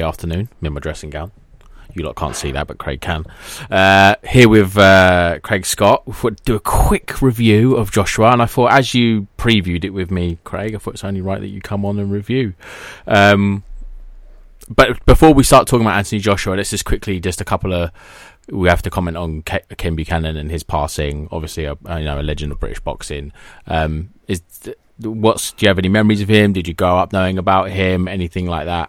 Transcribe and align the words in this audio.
Afternoon. 0.00 0.48
I'm 0.60 0.66
in 0.66 0.72
my 0.72 0.80
dressing 0.80 1.10
gown. 1.10 1.32
You 1.94 2.04
lot 2.04 2.16
can't 2.16 2.34
see 2.34 2.52
that, 2.52 2.66
but 2.66 2.78
Craig 2.78 3.00
can. 3.02 3.26
Uh, 3.70 4.14
here 4.26 4.48
with 4.48 4.78
uh, 4.78 5.40
Craig 5.42 5.66
Scott. 5.66 6.06
We 6.06 6.14
thought 6.14 6.42
do 6.44 6.54
a 6.54 6.60
quick 6.60 7.20
review 7.20 7.76
of 7.76 7.90
Joshua, 7.92 8.32
and 8.32 8.40
I 8.40 8.46
thought 8.46 8.72
as 8.72 8.94
you 8.94 9.26
previewed 9.36 9.84
it 9.84 9.90
with 9.90 10.10
me, 10.10 10.38
Craig, 10.44 10.74
I 10.74 10.78
thought 10.78 10.94
it's 10.94 11.04
only 11.04 11.20
right 11.20 11.40
that 11.40 11.48
you 11.48 11.60
come 11.60 11.84
on 11.84 11.98
and 11.98 12.10
review. 12.10 12.54
Um, 13.06 13.64
but 14.68 15.04
before 15.04 15.34
we 15.34 15.42
start 15.42 15.66
talking 15.66 15.84
about 15.84 15.98
Anthony 15.98 16.20
Joshua, 16.20 16.54
let's 16.54 16.70
just 16.70 16.84
quickly 16.84 17.20
just 17.20 17.40
a 17.40 17.44
couple 17.44 17.74
of 17.74 17.90
we 18.48 18.68
have 18.68 18.82
to 18.82 18.90
comment 18.90 19.16
on 19.16 19.42
Ke- 19.42 19.76
Ken 19.76 19.94
Buchanan 19.94 20.36
and 20.36 20.50
his 20.50 20.62
passing. 20.62 21.28
Obviously, 21.30 21.64
a 21.64 21.76
you 21.98 22.04
know 22.04 22.20
a 22.20 22.22
legend 22.22 22.52
of 22.52 22.60
British 22.60 22.80
boxing. 22.80 23.32
Um, 23.66 24.10
is 24.28 24.42
what's 24.98 25.52
do 25.52 25.64
you 25.64 25.68
have 25.68 25.78
any 25.78 25.88
memories 25.88 26.20
of 26.20 26.28
him? 26.28 26.52
Did 26.52 26.66
you 26.68 26.74
grow 26.74 26.96
up 26.96 27.12
knowing 27.12 27.38
about 27.38 27.70
him? 27.70 28.08
Anything 28.08 28.46
like 28.46 28.66
that? 28.66 28.88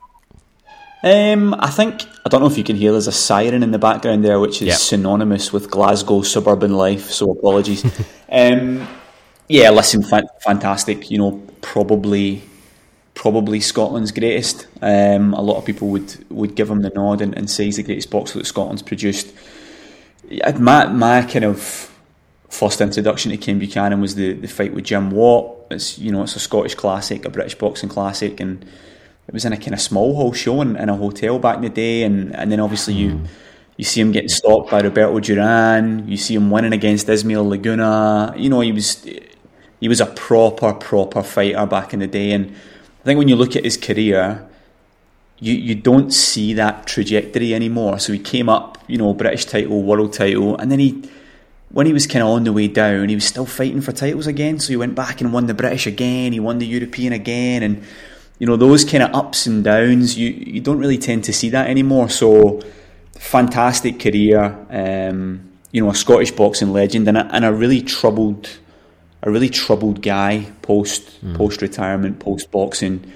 Um, 1.03 1.53
I 1.59 1.69
think 1.69 2.05
I 2.25 2.29
don't 2.29 2.39
know 2.41 2.47
if 2.47 2.57
you 2.57 2.63
can 2.63 2.75
hear. 2.77 2.91
There's 2.93 3.07
a 3.07 3.11
siren 3.11 3.61
in 3.63 3.71
the 3.71 3.79
background 3.79 4.23
there, 4.23 4.39
which 4.39 4.61
is 4.61 4.67
Yep. 4.69 4.77
synonymous 4.77 5.51
with 5.51 5.69
Glasgow 5.69 6.21
suburban 6.21 6.73
life. 6.77 7.11
So 7.11 7.31
apologies. 7.31 7.83
um, 8.31 8.87
yeah, 9.49 9.69
listen, 9.71 10.01
fan- 10.03 10.29
fantastic. 10.41 11.11
You 11.11 11.17
know, 11.17 11.41
probably, 11.61 12.43
probably 13.15 13.59
Scotland's 13.59 14.11
greatest. 14.13 14.67
Um, 14.81 15.33
a 15.33 15.41
lot 15.41 15.57
of 15.57 15.65
people 15.65 15.89
would 15.89 16.25
would 16.31 16.55
give 16.55 16.69
him 16.69 16.81
the 16.81 16.89
nod 16.91 17.21
and, 17.21 17.37
and 17.37 17.49
say 17.49 17.65
he's 17.65 17.75
the 17.77 17.83
greatest 17.83 18.09
boxer 18.09 18.39
that 18.39 18.45
Scotland's 18.45 18.81
produced. 18.81 19.33
My 20.57 20.87
my 20.87 21.21
kind 21.23 21.43
of 21.45 21.89
first 22.49 22.79
introduction 22.79 23.31
to 23.31 23.37
Ken 23.37 23.59
Buchanan 23.59 23.99
was 23.99 24.15
the, 24.15 24.33
the 24.33 24.47
fight 24.47 24.73
with 24.73 24.85
Jim 24.85 25.11
Watt. 25.11 25.57
It's 25.69 25.99
you 25.99 26.11
know 26.13 26.23
it's 26.23 26.37
a 26.37 26.39
Scottish 26.39 26.75
classic, 26.75 27.25
a 27.25 27.29
British 27.29 27.55
boxing 27.55 27.89
classic, 27.89 28.39
and 28.39 28.65
it 29.27 29.33
was 29.33 29.45
in 29.45 29.53
a 29.53 29.57
kind 29.57 29.73
of 29.73 29.81
small 29.81 30.15
hall 30.15 30.33
show 30.33 30.61
in, 30.61 30.75
in 30.75 30.89
a 30.89 30.95
hotel 30.95 31.39
back 31.39 31.57
in 31.57 31.61
the 31.61 31.69
day, 31.69 32.03
and, 32.03 32.35
and 32.35 32.51
then 32.51 32.59
obviously 32.59 32.93
you 32.93 33.11
mm. 33.11 33.27
you 33.77 33.85
see 33.85 34.01
him 34.01 34.11
getting 34.11 34.29
stopped 34.29 34.69
by 34.71 34.81
Roberto 34.81 35.19
Duran, 35.19 36.07
you 36.07 36.17
see 36.17 36.35
him 36.35 36.51
winning 36.51 36.73
against 36.73 37.07
Ismael 37.09 37.47
Laguna. 37.47 38.33
You 38.37 38.49
know 38.49 38.61
he 38.61 38.71
was 38.71 39.05
he 39.79 39.87
was 39.87 40.01
a 40.01 40.05
proper 40.05 40.73
proper 40.73 41.23
fighter 41.23 41.65
back 41.65 41.93
in 41.93 41.99
the 41.99 42.07
day, 42.07 42.31
and 42.31 42.51
I 43.01 43.03
think 43.03 43.17
when 43.17 43.27
you 43.27 43.35
look 43.35 43.55
at 43.55 43.63
his 43.63 43.77
career, 43.77 44.47
you 45.39 45.53
you 45.53 45.75
don't 45.75 46.11
see 46.11 46.53
that 46.53 46.85
trajectory 46.87 47.53
anymore. 47.53 47.99
So 47.99 48.13
he 48.13 48.19
came 48.19 48.49
up, 48.49 48.77
you 48.87 48.97
know, 48.97 49.13
British 49.13 49.45
title, 49.45 49.83
world 49.83 50.13
title, 50.13 50.57
and 50.57 50.71
then 50.71 50.79
he 50.79 51.09
when 51.69 51.87
he 51.87 51.93
was 51.93 52.05
kind 52.05 52.23
of 52.23 52.29
on 52.29 52.43
the 52.43 52.53
way 52.53 52.67
down, 52.67 53.09
he 53.09 53.15
was 53.15 53.25
still 53.25 53.47
fighting 53.47 53.81
for 53.81 53.91
titles 53.91 54.27
again. 54.27 54.59
So 54.59 54.69
he 54.69 54.77
went 54.77 54.95
back 54.95 55.21
and 55.21 55.33
won 55.33 55.47
the 55.47 55.53
British 55.55 55.87
again. 55.87 56.31
He 56.31 56.39
won 56.39 56.59
the 56.59 56.67
European 56.67 57.13
again, 57.13 57.63
and 57.63 57.83
you 58.39 58.47
know 58.47 58.55
those 58.55 58.83
kind 58.83 59.03
of 59.03 59.13
ups 59.13 59.45
and 59.47 59.63
downs. 59.63 60.17
You 60.17 60.29
you 60.29 60.61
don't 60.61 60.79
really 60.79 60.97
tend 60.97 61.23
to 61.25 61.33
see 61.33 61.49
that 61.49 61.69
anymore. 61.69 62.09
So 62.09 62.61
fantastic 63.17 63.99
career. 63.99 64.57
Um, 64.69 65.49
you 65.71 65.81
know, 65.81 65.89
a 65.89 65.95
Scottish 65.95 66.31
boxing 66.31 66.71
legend, 66.71 67.07
and 67.07 67.17
a, 67.17 67.25
and 67.33 67.43
a 67.45 67.51
really 67.51 67.81
troubled, 67.81 68.49
a 69.23 69.31
really 69.31 69.49
troubled 69.49 70.01
guy 70.01 70.51
post 70.61 71.19
post 71.35 71.61
retirement, 71.61 72.19
post 72.19 72.51
boxing. 72.51 73.11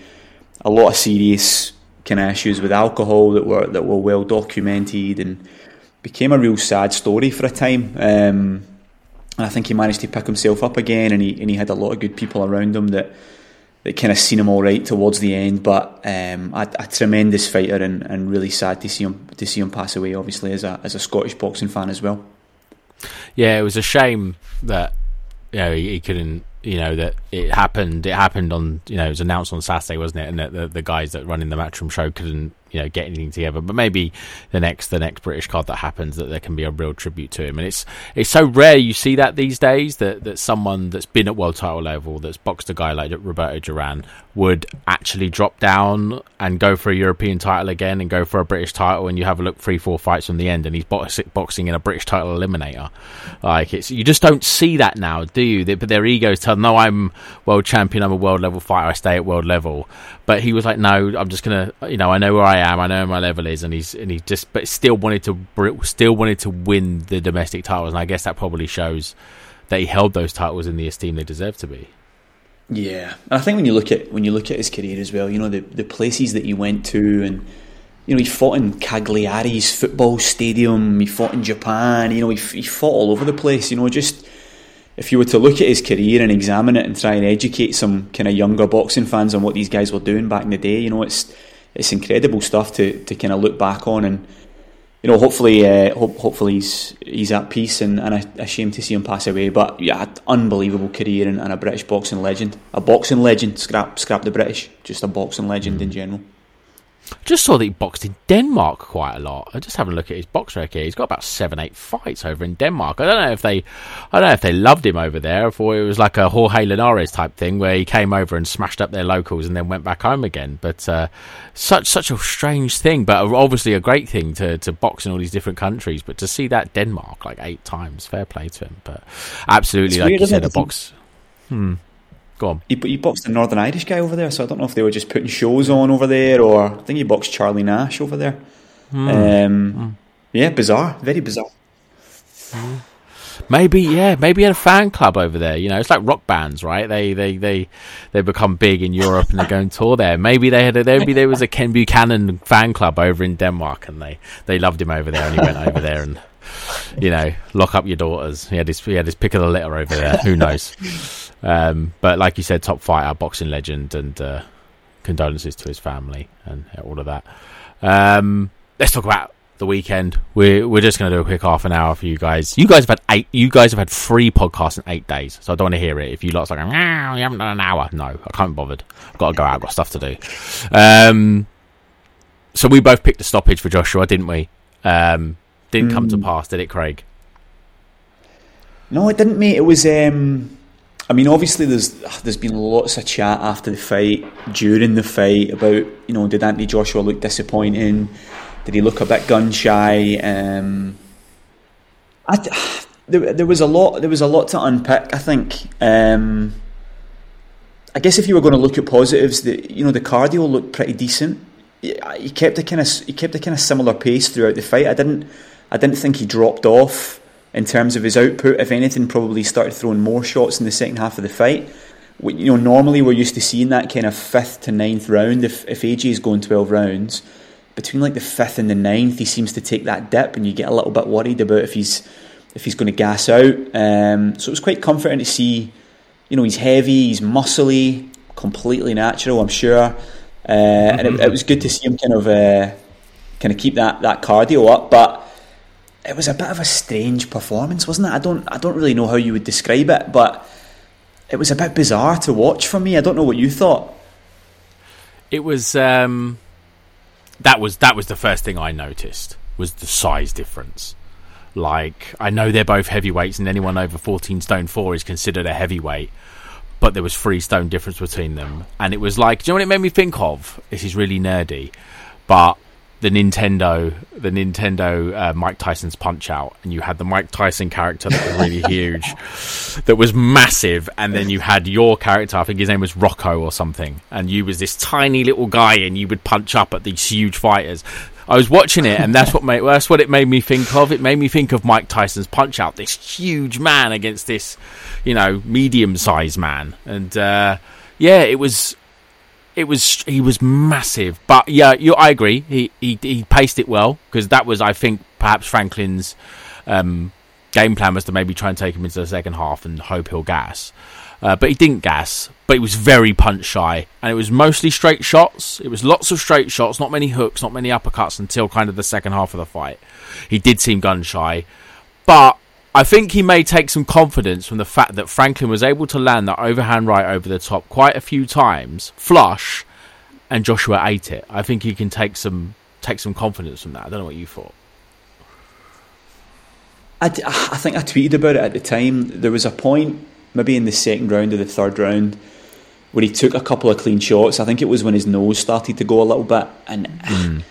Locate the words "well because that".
303.67-304.45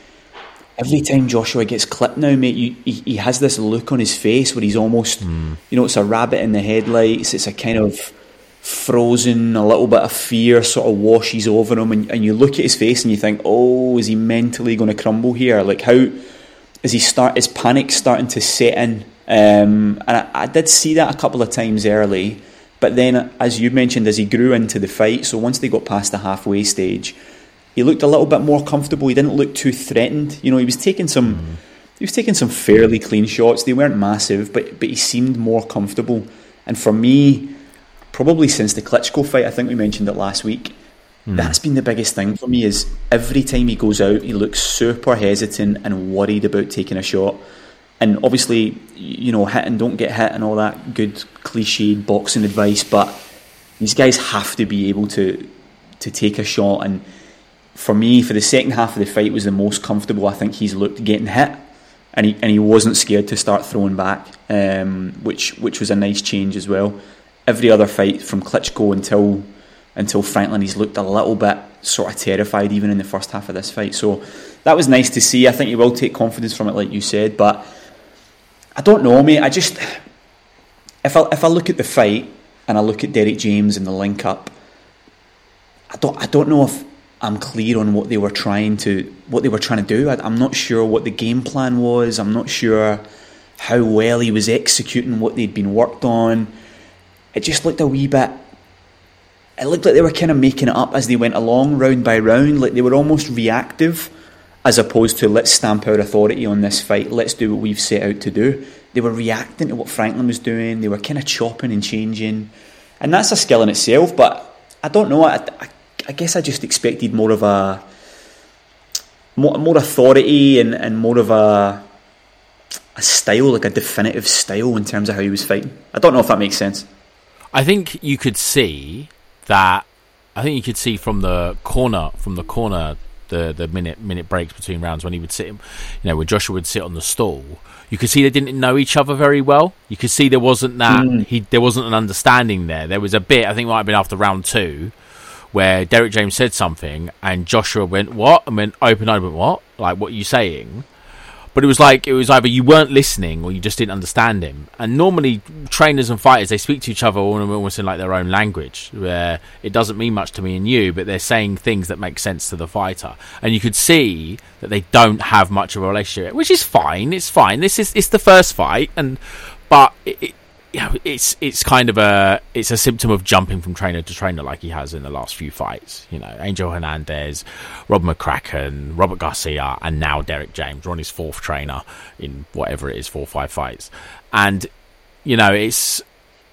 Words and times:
every 0.78 1.00
time 1.00 1.28
Joshua 1.28 1.64
gets 1.64 1.84
clipped 1.84 2.17
now, 2.17 2.34
mate, 2.37 2.55
you, 2.55 2.76
he, 2.84 2.93
he 2.93 3.17
has 3.17 3.40
this 3.40 3.58
look 3.58 3.93
on 3.93 3.99
his 3.99 4.17
face 4.17 4.55
where 4.55 4.62
he's 4.62 4.76
almost, 4.76 5.25
mm. 5.25 5.56
you 5.70 5.76
know, 5.76 5.84
it's 5.84 5.96
a 5.96 6.05
rabbit 6.05 6.40
in 6.40 6.52
the 6.52 6.61
headlights. 6.61 7.34
It's 7.34 7.46
a 7.46 7.52
kind 7.52 7.78
of 7.78 7.99
frozen, 8.61 9.55
a 9.55 9.67
little 9.67 9.87
bit 9.87 10.00
of 10.00 10.12
fear 10.12 10.62
sort 10.62 10.88
of 10.88 10.99
washes 10.99 11.46
over 11.46 11.78
him, 11.78 11.93
and, 11.93 12.11
and 12.11 12.25
you 12.25 12.34
look 12.34 12.52
at 12.52 12.64
his 12.64 12.75
face 12.75 13.05
and 13.05 13.11
you 13.11 13.17
think, 13.17 13.40
oh, 13.44 13.96
is 13.99 14.06
he 14.06 14.14
mentally 14.14 14.76
going 14.76 14.94
to 14.94 15.02
crumble 15.02 15.32
here? 15.32 15.62
Like 15.62 15.82
how 15.82 16.08
is 16.82 16.93
he 16.93 16.99
start? 16.99 17.38
Is 17.38 17.49
panic 17.49 17.90
starting 17.90 18.28
to 18.28 18.40
set 18.40 18.76
in? 18.76 19.05
Um, 19.28 20.02
and 20.06 20.11
I, 20.11 20.31
I 20.34 20.46
did 20.46 20.69
see 20.69 20.94
that 20.94 21.14
a 21.14 21.19
couple 21.19 21.43
of 21.43 21.50
times 21.50 21.87
early. 21.87 22.43
But 22.78 22.94
then, 22.94 23.32
as 23.40 23.58
you 23.61 23.70
mentioned, 23.70 24.06
as 24.06 24.19
he 24.19 24.26
grew 24.26 24.52
into 24.52 24.78
the 24.78 24.87
fight, 24.87 25.25
so 25.25 25.38
once 25.38 25.58
they 25.58 25.69
got 25.69 25.84
past 25.84 26.12
the 26.12 26.19
halfway 26.19 26.62
stage, 26.62 27.16
he 27.76 27.83
looked 27.83 28.02
a 28.02 28.06
little 28.06 28.26
bit 28.26 28.40
more 28.40 28.64
comfortable. 28.64 29.06
He 29.06 29.14
didn't 29.14 29.35
look 29.35 29.54
too 29.54 29.71
threatened. 29.71 30.40
You 30.42 30.50
know, 30.50 30.56
he 30.56 30.64
was 30.64 30.76
taking 30.76 31.06
some. 31.06 31.59
He 31.99 32.04
was 32.04 32.12
taking 32.12 32.35
some 32.35 32.49
fairly 32.49 32.99
clean 32.99 33.26
shots. 33.26 33.62
They 33.62 33.75
weren't 33.75 33.97
massive, 33.97 34.52
but 34.52 34.80
but 34.80 34.88
he 34.88 34.97
seemed 34.97 35.37
more 35.37 35.64
comfortable. 35.64 36.26
And 36.64 36.78
for 36.78 36.92
me, 36.92 37.54
probably 38.12 38.49
since 38.49 38.73
the 38.73 38.83
Klitschko 38.83 39.26
fight, 39.26 39.45
I 39.45 39.50
think 39.50 39.68
we 39.68 39.75
mentioned 39.75 40.09
it 40.09 40.14
last 40.14 40.42
week. 40.42 40.75
Mm. 41.26 41.37
That's 41.37 41.59
been 41.59 41.75
the 41.75 41.83
biggest 41.83 42.14
thing 42.14 42.35
for 42.35 42.47
me. 42.47 42.64
Is 42.64 42.90
every 43.12 43.42
time 43.42 43.68
he 43.68 43.76
goes 43.76 44.00
out, 44.00 44.23
he 44.23 44.33
looks 44.33 44.61
super 44.62 45.14
hesitant 45.14 45.78
and 45.85 46.14
worried 46.14 46.47
about 46.47 46.71
taking 46.71 46.97
a 46.97 47.02
shot. 47.02 47.37
And 48.00 48.18
obviously, 48.25 48.78
you 48.95 49.33
know, 49.33 49.45
hit 49.45 49.66
and 49.66 49.78
don't 49.78 49.97
get 49.97 50.12
hit 50.12 50.33
and 50.33 50.42
all 50.42 50.56
that 50.56 50.95
good 50.95 51.16
cliched 51.45 52.06
boxing 52.06 52.45
advice. 52.45 52.85
But 52.85 53.14
these 53.78 53.95
guys 53.95 54.16
have 54.33 54.56
to 54.56 54.64
be 54.64 54.88
able 54.88 55.09
to 55.09 55.47
to 56.00 56.11
take 56.11 56.38
a 56.38 56.45
shot 56.45 56.85
and 56.85 57.02
for 57.76 57.95
me, 57.95 58.23
for 58.23 58.33
the 58.33 58.40
second 58.40 58.73
half 58.73 58.97
of 58.97 59.00
the 59.00 59.06
fight, 59.06 59.33
was 59.33 59.45
the 59.45 59.50
most 59.50 59.83
comfortable 59.83 60.26
I 60.26 60.33
think 60.33 60.54
he's 60.54 60.75
looked 60.75 61.04
getting 61.04 61.26
hit, 61.26 61.52
and 62.14 62.26
he 62.26 62.33
and 62.40 62.50
he 62.50 62.59
wasn't 62.59 62.97
scared 62.97 63.28
to 63.28 63.37
start 63.37 63.66
throwing 63.66 63.97
back, 63.97 64.26
um, 64.49 65.12
which 65.23 65.59
which 65.59 65.78
was 65.78 65.90
a 65.90 65.97
nice 65.97 66.23
change 66.23 66.56
as 66.56 66.66
well. 66.66 66.99
Every 67.47 67.71
other 67.71 67.87
fight 67.87 68.23
from 68.23 68.42
Klitschko 68.42 68.92
until 68.92 69.45
until 69.95 70.23
Franklin, 70.23 70.62
he's 70.62 70.76
looked 70.76 70.97
a 70.97 71.02
little 71.02 71.37
bit 71.37 71.59
sort 71.83 72.12
of 72.12 72.18
terrified 72.18 72.73
even 72.73 72.90
in 72.90 72.99
the 72.99 73.04
first 73.04 73.30
half 73.30 73.49
of 73.49 73.54
this 73.54 73.71
fight. 73.71 73.95
So 73.95 74.23
that 74.64 74.75
was 74.75 74.88
nice 74.88 75.11
to 75.11 75.21
see. 75.21 75.47
I 75.47 75.52
think 75.52 75.68
he 75.68 75.76
will 75.76 75.92
take 75.92 76.14
confidence 76.14 76.56
from 76.56 76.68
it, 76.68 76.75
like 76.75 76.90
you 76.90 77.00
said. 77.02 77.37
But 77.37 77.64
I 78.75 78.80
don't 78.80 79.02
know, 79.02 79.23
mate. 79.23 79.40
I 79.40 79.50
just 79.50 79.78
if 81.04 81.14
I 81.14 81.28
if 81.30 81.45
I 81.45 81.49
look 81.49 81.68
at 81.68 81.76
the 81.76 81.85
fight 81.85 82.30
and 82.66 82.78
I 82.78 82.80
look 82.80 83.04
at 83.04 83.12
Derrick 83.12 83.37
James 83.37 83.76
and 83.76 83.87
the 83.87 83.92
link 83.92 84.25
up, 84.25 84.50
I 85.90 85.99
don't 85.99 86.16
I 86.16 86.26
don't 86.26 86.49
know 86.49 86.64
if 86.64 86.85
I'm 87.20 87.38
clear 87.38 87.78
on 87.78 87.94
what 87.94 88.08
they 88.08 88.18
were 88.18 88.30
trying 88.30 88.76
to 88.78 89.14
what 89.28 89.42
they 89.42 89.49
were 89.49 89.58
trying 89.58 89.85
to 89.85 89.96
do. 89.96 90.08
I, 90.08 90.25
am 90.25 90.37
not 90.37 90.54
sure 90.54 90.85
what 90.85 91.04
the 91.04 91.11
game 91.11 91.42
plan 91.42 91.78
was. 91.78 92.18
I'm 92.18 92.32
not 92.32 92.49
sure 92.49 93.00
how 93.58 93.82
well 93.82 94.20
he 94.20 94.30
was 94.30 94.49
executing 94.49 95.18
what 95.18 95.35
they'd 95.35 95.54
been 95.54 95.75
worked 95.75 96.04
on. 96.04 96.46
It 97.35 97.40
just 97.40 97.64
looked 97.64 97.80
a 97.80 97.87
wee 97.87 98.06
bit. 98.06 98.30
It 99.58 99.66
looked 99.66 99.87
like 99.87 99.94
they 99.94 100.02
were 100.02 100.11
kind 100.11 100.30
of 100.30 100.37
making 100.37 100.68
it 100.68 100.76
up 100.76 100.94
as 100.94 101.06
they 101.06 101.16
went 101.16 101.35
along, 101.35 101.78
round 101.78 102.04
by 102.04 102.18
round. 102.18 102.61
Like 102.61 102.75
they 102.75 102.82
were 102.82 102.94
almost 102.94 103.30
reactive, 103.30 104.11
as 104.64 104.78
opposed 104.78 105.18
to 105.18 105.28
let's 105.28 105.50
stamp 105.50 105.87
our 105.87 105.99
authority 105.99 106.44
on 106.44 106.61
this 106.61 106.82
fight. 106.82 107.11
Let's 107.11 107.32
do 107.32 107.54
what 107.54 107.62
we've 107.62 107.80
set 107.80 108.02
out 108.02 108.20
to 108.23 108.30
do. 108.30 108.66
They 108.92 109.00
were 109.00 109.12
reacting 109.12 109.68
to 109.68 109.76
what 109.76 109.88
Franklin 109.88 110.26
was 110.26 110.38
doing. 110.38 110.82
They 110.82 110.88
were 110.88 110.99
kind 110.99 111.18
of 111.18 111.25
chopping 111.25 111.73
and 111.73 111.82
changing. 111.82 112.50
and 113.00 113.12
that's 113.12 113.32
a 113.32 113.37
skill 113.37 113.62
in 113.62 113.70
itself. 113.70 114.14
But 114.14 114.54
I 114.82 114.88
don't 114.88 115.08
know. 115.08 115.25
I, 115.25 115.37
I, 115.37 115.68
I 116.09 116.13
guess 116.13 116.37
I 116.37 116.41
just 116.41 116.63
expected 116.65 117.13
more 117.13 117.31
of 117.31 117.43
a 117.43 117.83
more, 119.37 119.59
more 119.59 119.77
authority 119.77 120.61
and, 120.61 120.75
and 120.75 120.97
more 120.99 121.19
of 121.19 121.31
a 121.31 121.83
a 122.99 123.03
style, 123.03 123.53
like 123.53 123.65
a 123.67 123.71
definitive 123.71 124.27
style 124.27 124.77
in 124.77 124.85
terms 124.85 125.09
of 125.11 125.17
how 125.17 125.21
he 125.21 125.29
was 125.29 125.45
fighting. 125.45 125.71
I 125.93 125.99
don't 125.99 126.15
know 126.15 126.21
if 126.21 126.29
that 126.29 126.39
makes 126.39 126.57
sense. 126.57 126.87
I 127.53 127.63
think 127.63 128.03
you 128.03 128.17
could 128.17 128.37
see 128.39 129.09
that. 129.47 129.85
I 130.35 130.43
think 130.43 130.57
you 130.57 130.63
could 130.63 130.77
see 130.79 130.97
from 130.97 131.21
the 131.21 131.57
corner, 131.63 132.11
from 132.17 132.37
the 132.37 132.45
corner, 132.45 132.97
the 133.29 133.53
the 133.57 133.69
minute 133.69 134.01
minute 134.01 134.29
breaks 134.29 134.53
between 134.55 134.81
rounds 134.81 135.05
when 135.05 135.13
he 135.13 135.19
would 135.19 135.33
sit, 135.33 135.47
you 135.49 135.59
know, 136.05 136.17
when 136.17 136.27
Joshua 136.27 136.55
would 136.55 136.67
sit 136.67 136.83
on 136.83 136.95
the 136.95 137.03
stool. 137.03 137.45
You 137.91 137.99
could 137.99 138.11
see 138.11 138.23
they 138.23 138.31
didn't 138.31 138.59
know 138.59 138.77
each 138.79 138.97
other 138.97 139.15
very 139.15 139.41
well. 139.41 139.75
You 139.89 139.97
could 139.97 140.11
see 140.11 140.29
there 140.29 140.41
wasn't 140.41 140.79
that 140.79 141.01
Mm. 141.01 141.27
he 141.27 141.41
there 141.41 141.61
wasn't 141.61 141.87
an 141.87 141.95
understanding 141.95 142.67
there. 142.67 142.87
There 142.87 143.01
was 143.01 143.15
a 143.15 143.21
bit. 143.21 143.47
I 143.47 143.55
think 143.55 143.67
it 143.67 143.69
might 143.69 143.79
have 143.79 143.87
been 143.87 143.95
after 143.95 144.17
round 144.17 144.45
two, 144.45 144.91
where 145.53 145.85
Derrick 145.85 146.12
James 146.12 146.35
said 146.35 146.53
something 146.53 147.11
and 147.23 147.47
Joshua 147.47 147.85
went 147.85 148.15
what 148.15 148.43
and 148.47 148.57
went 148.57 148.75
open 148.83 149.09
open 149.09 149.33
what 149.33 149.62
like 149.79 149.99
what 149.99 150.12
are 150.12 150.15
you 150.15 150.25
saying? 150.25 150.85
But 151.57 151.65
it 151.65 151.69
was 151.69 151.81
like 151.81 152.07
it 152.07 152.12
was 152.12 152.29
either 152.29 152.49
you 152.49 152.62
weren't 152.62 152.91
listening 152.91 153.43
or 153.43 153.50
you 153.50 153.61
just 153.61 153.79
didn't 153.79 153.93
understand 153.93 154.43
him. 154.43 154.69
And 154.79 154.99
normally 154.99 155.41
trainers 155.71 156.11
and 156.11 156.21
fighters 156.21 156.50
they 156.50 156.59
speak 156.59 156.83
to 156.83 156.91
each 156.91 157.03
other 157.03 157.19
almost 157.19 157.79
in 157.79 157.87
like 157.87 157.97
their 157.97 158.12
own 158.12 158.31
language, 158.31 158.91
where 158.93 159.41
it 159.62 159.73
doesn't 159.73 159.97
mean 159.97 160.12
much 160.12 160.33
to 160.33 160.43
me 160.43 160.57
and 160.57 160.69
you, 160.69 160.93
but 160.93 161.07
they're 161.07 161.19
saying 161.19 161.57
things 161.57 161.88
that 161.88 161.99
make 161.99 162.19
sense 162.19 162.50
to 162.50 162.57
the 162.57 162.69
fighter. 162.69 163.15
And 163.41 163.55
you 163.55 163.61
could 163.61 163.75
see 163.75 164.38
that 164.61 164.69
they 164.69 164.81
don't 164.93 165.23
have 165.23 165.50
much 165.50 165.76
of 165.76 165.83
a 165.83 165.88
relationship, 165.88 166.35
which 166.35 166.50
is 166.50 166.62
fine. 166.62 167.15
It's 167.15 167.31
fine. 167.31 167.61
This 167.61 167.79
is 167.79 167.91
it's 167.95 168.09
the 168.09 168.19
first 168.19 168.53
fight, 168.53 168.91
and 168.95 169.19
but 169.71 169.95
it, 170.05 170.35
it's 171.04 171.37
it's 171.40 171.62
kind 171.62 171.88
of 171.88 171.99
a 171.99 172.40
it's 172.54 172.71
a 172.71 172.76
symptom 172.76 173.11
of 173.11 173.25
jumping 173.25 173.61
from 173.61 173.75
trainer 173.75 174.02
to 174.02 174.14
trainer 174.14 174.42
like 174.42 174.61
he 174.61 174.71
has 174.71 174.95
in 174.95 175.02
the 175.02 175.11
last 175.11 175.37
few 175.37 175.50
fights. 175.50 176.06
You 176.11 176.18
know, 176.18 176.37
Angel 176.40 176.71
Hernandez, 176.71 177.45
Rob 177.88 178.02
McCracken, 178.02 178.97
Robert 178.97 179.18
Garcia, 179.18 179.78
and 179.83 180.00
now 180.00 180.23
Derrick 180.23 180.52
James. 180.52 180.85
His 180.85 181.11
fourth 181.11 181.40
trainer 181.40 181.83
in 182.18 182.47
whatever 182.52 182.88
it 182.88 182.97
is, 182.97 183.09
four 183.09 183.23
or 183.23 183.26
five 183.26 183.50
fights, 183.50 183.90
and 184.33 184.66
you 185.25 185.37
know 185.37 185.52
it's 185.52 186.00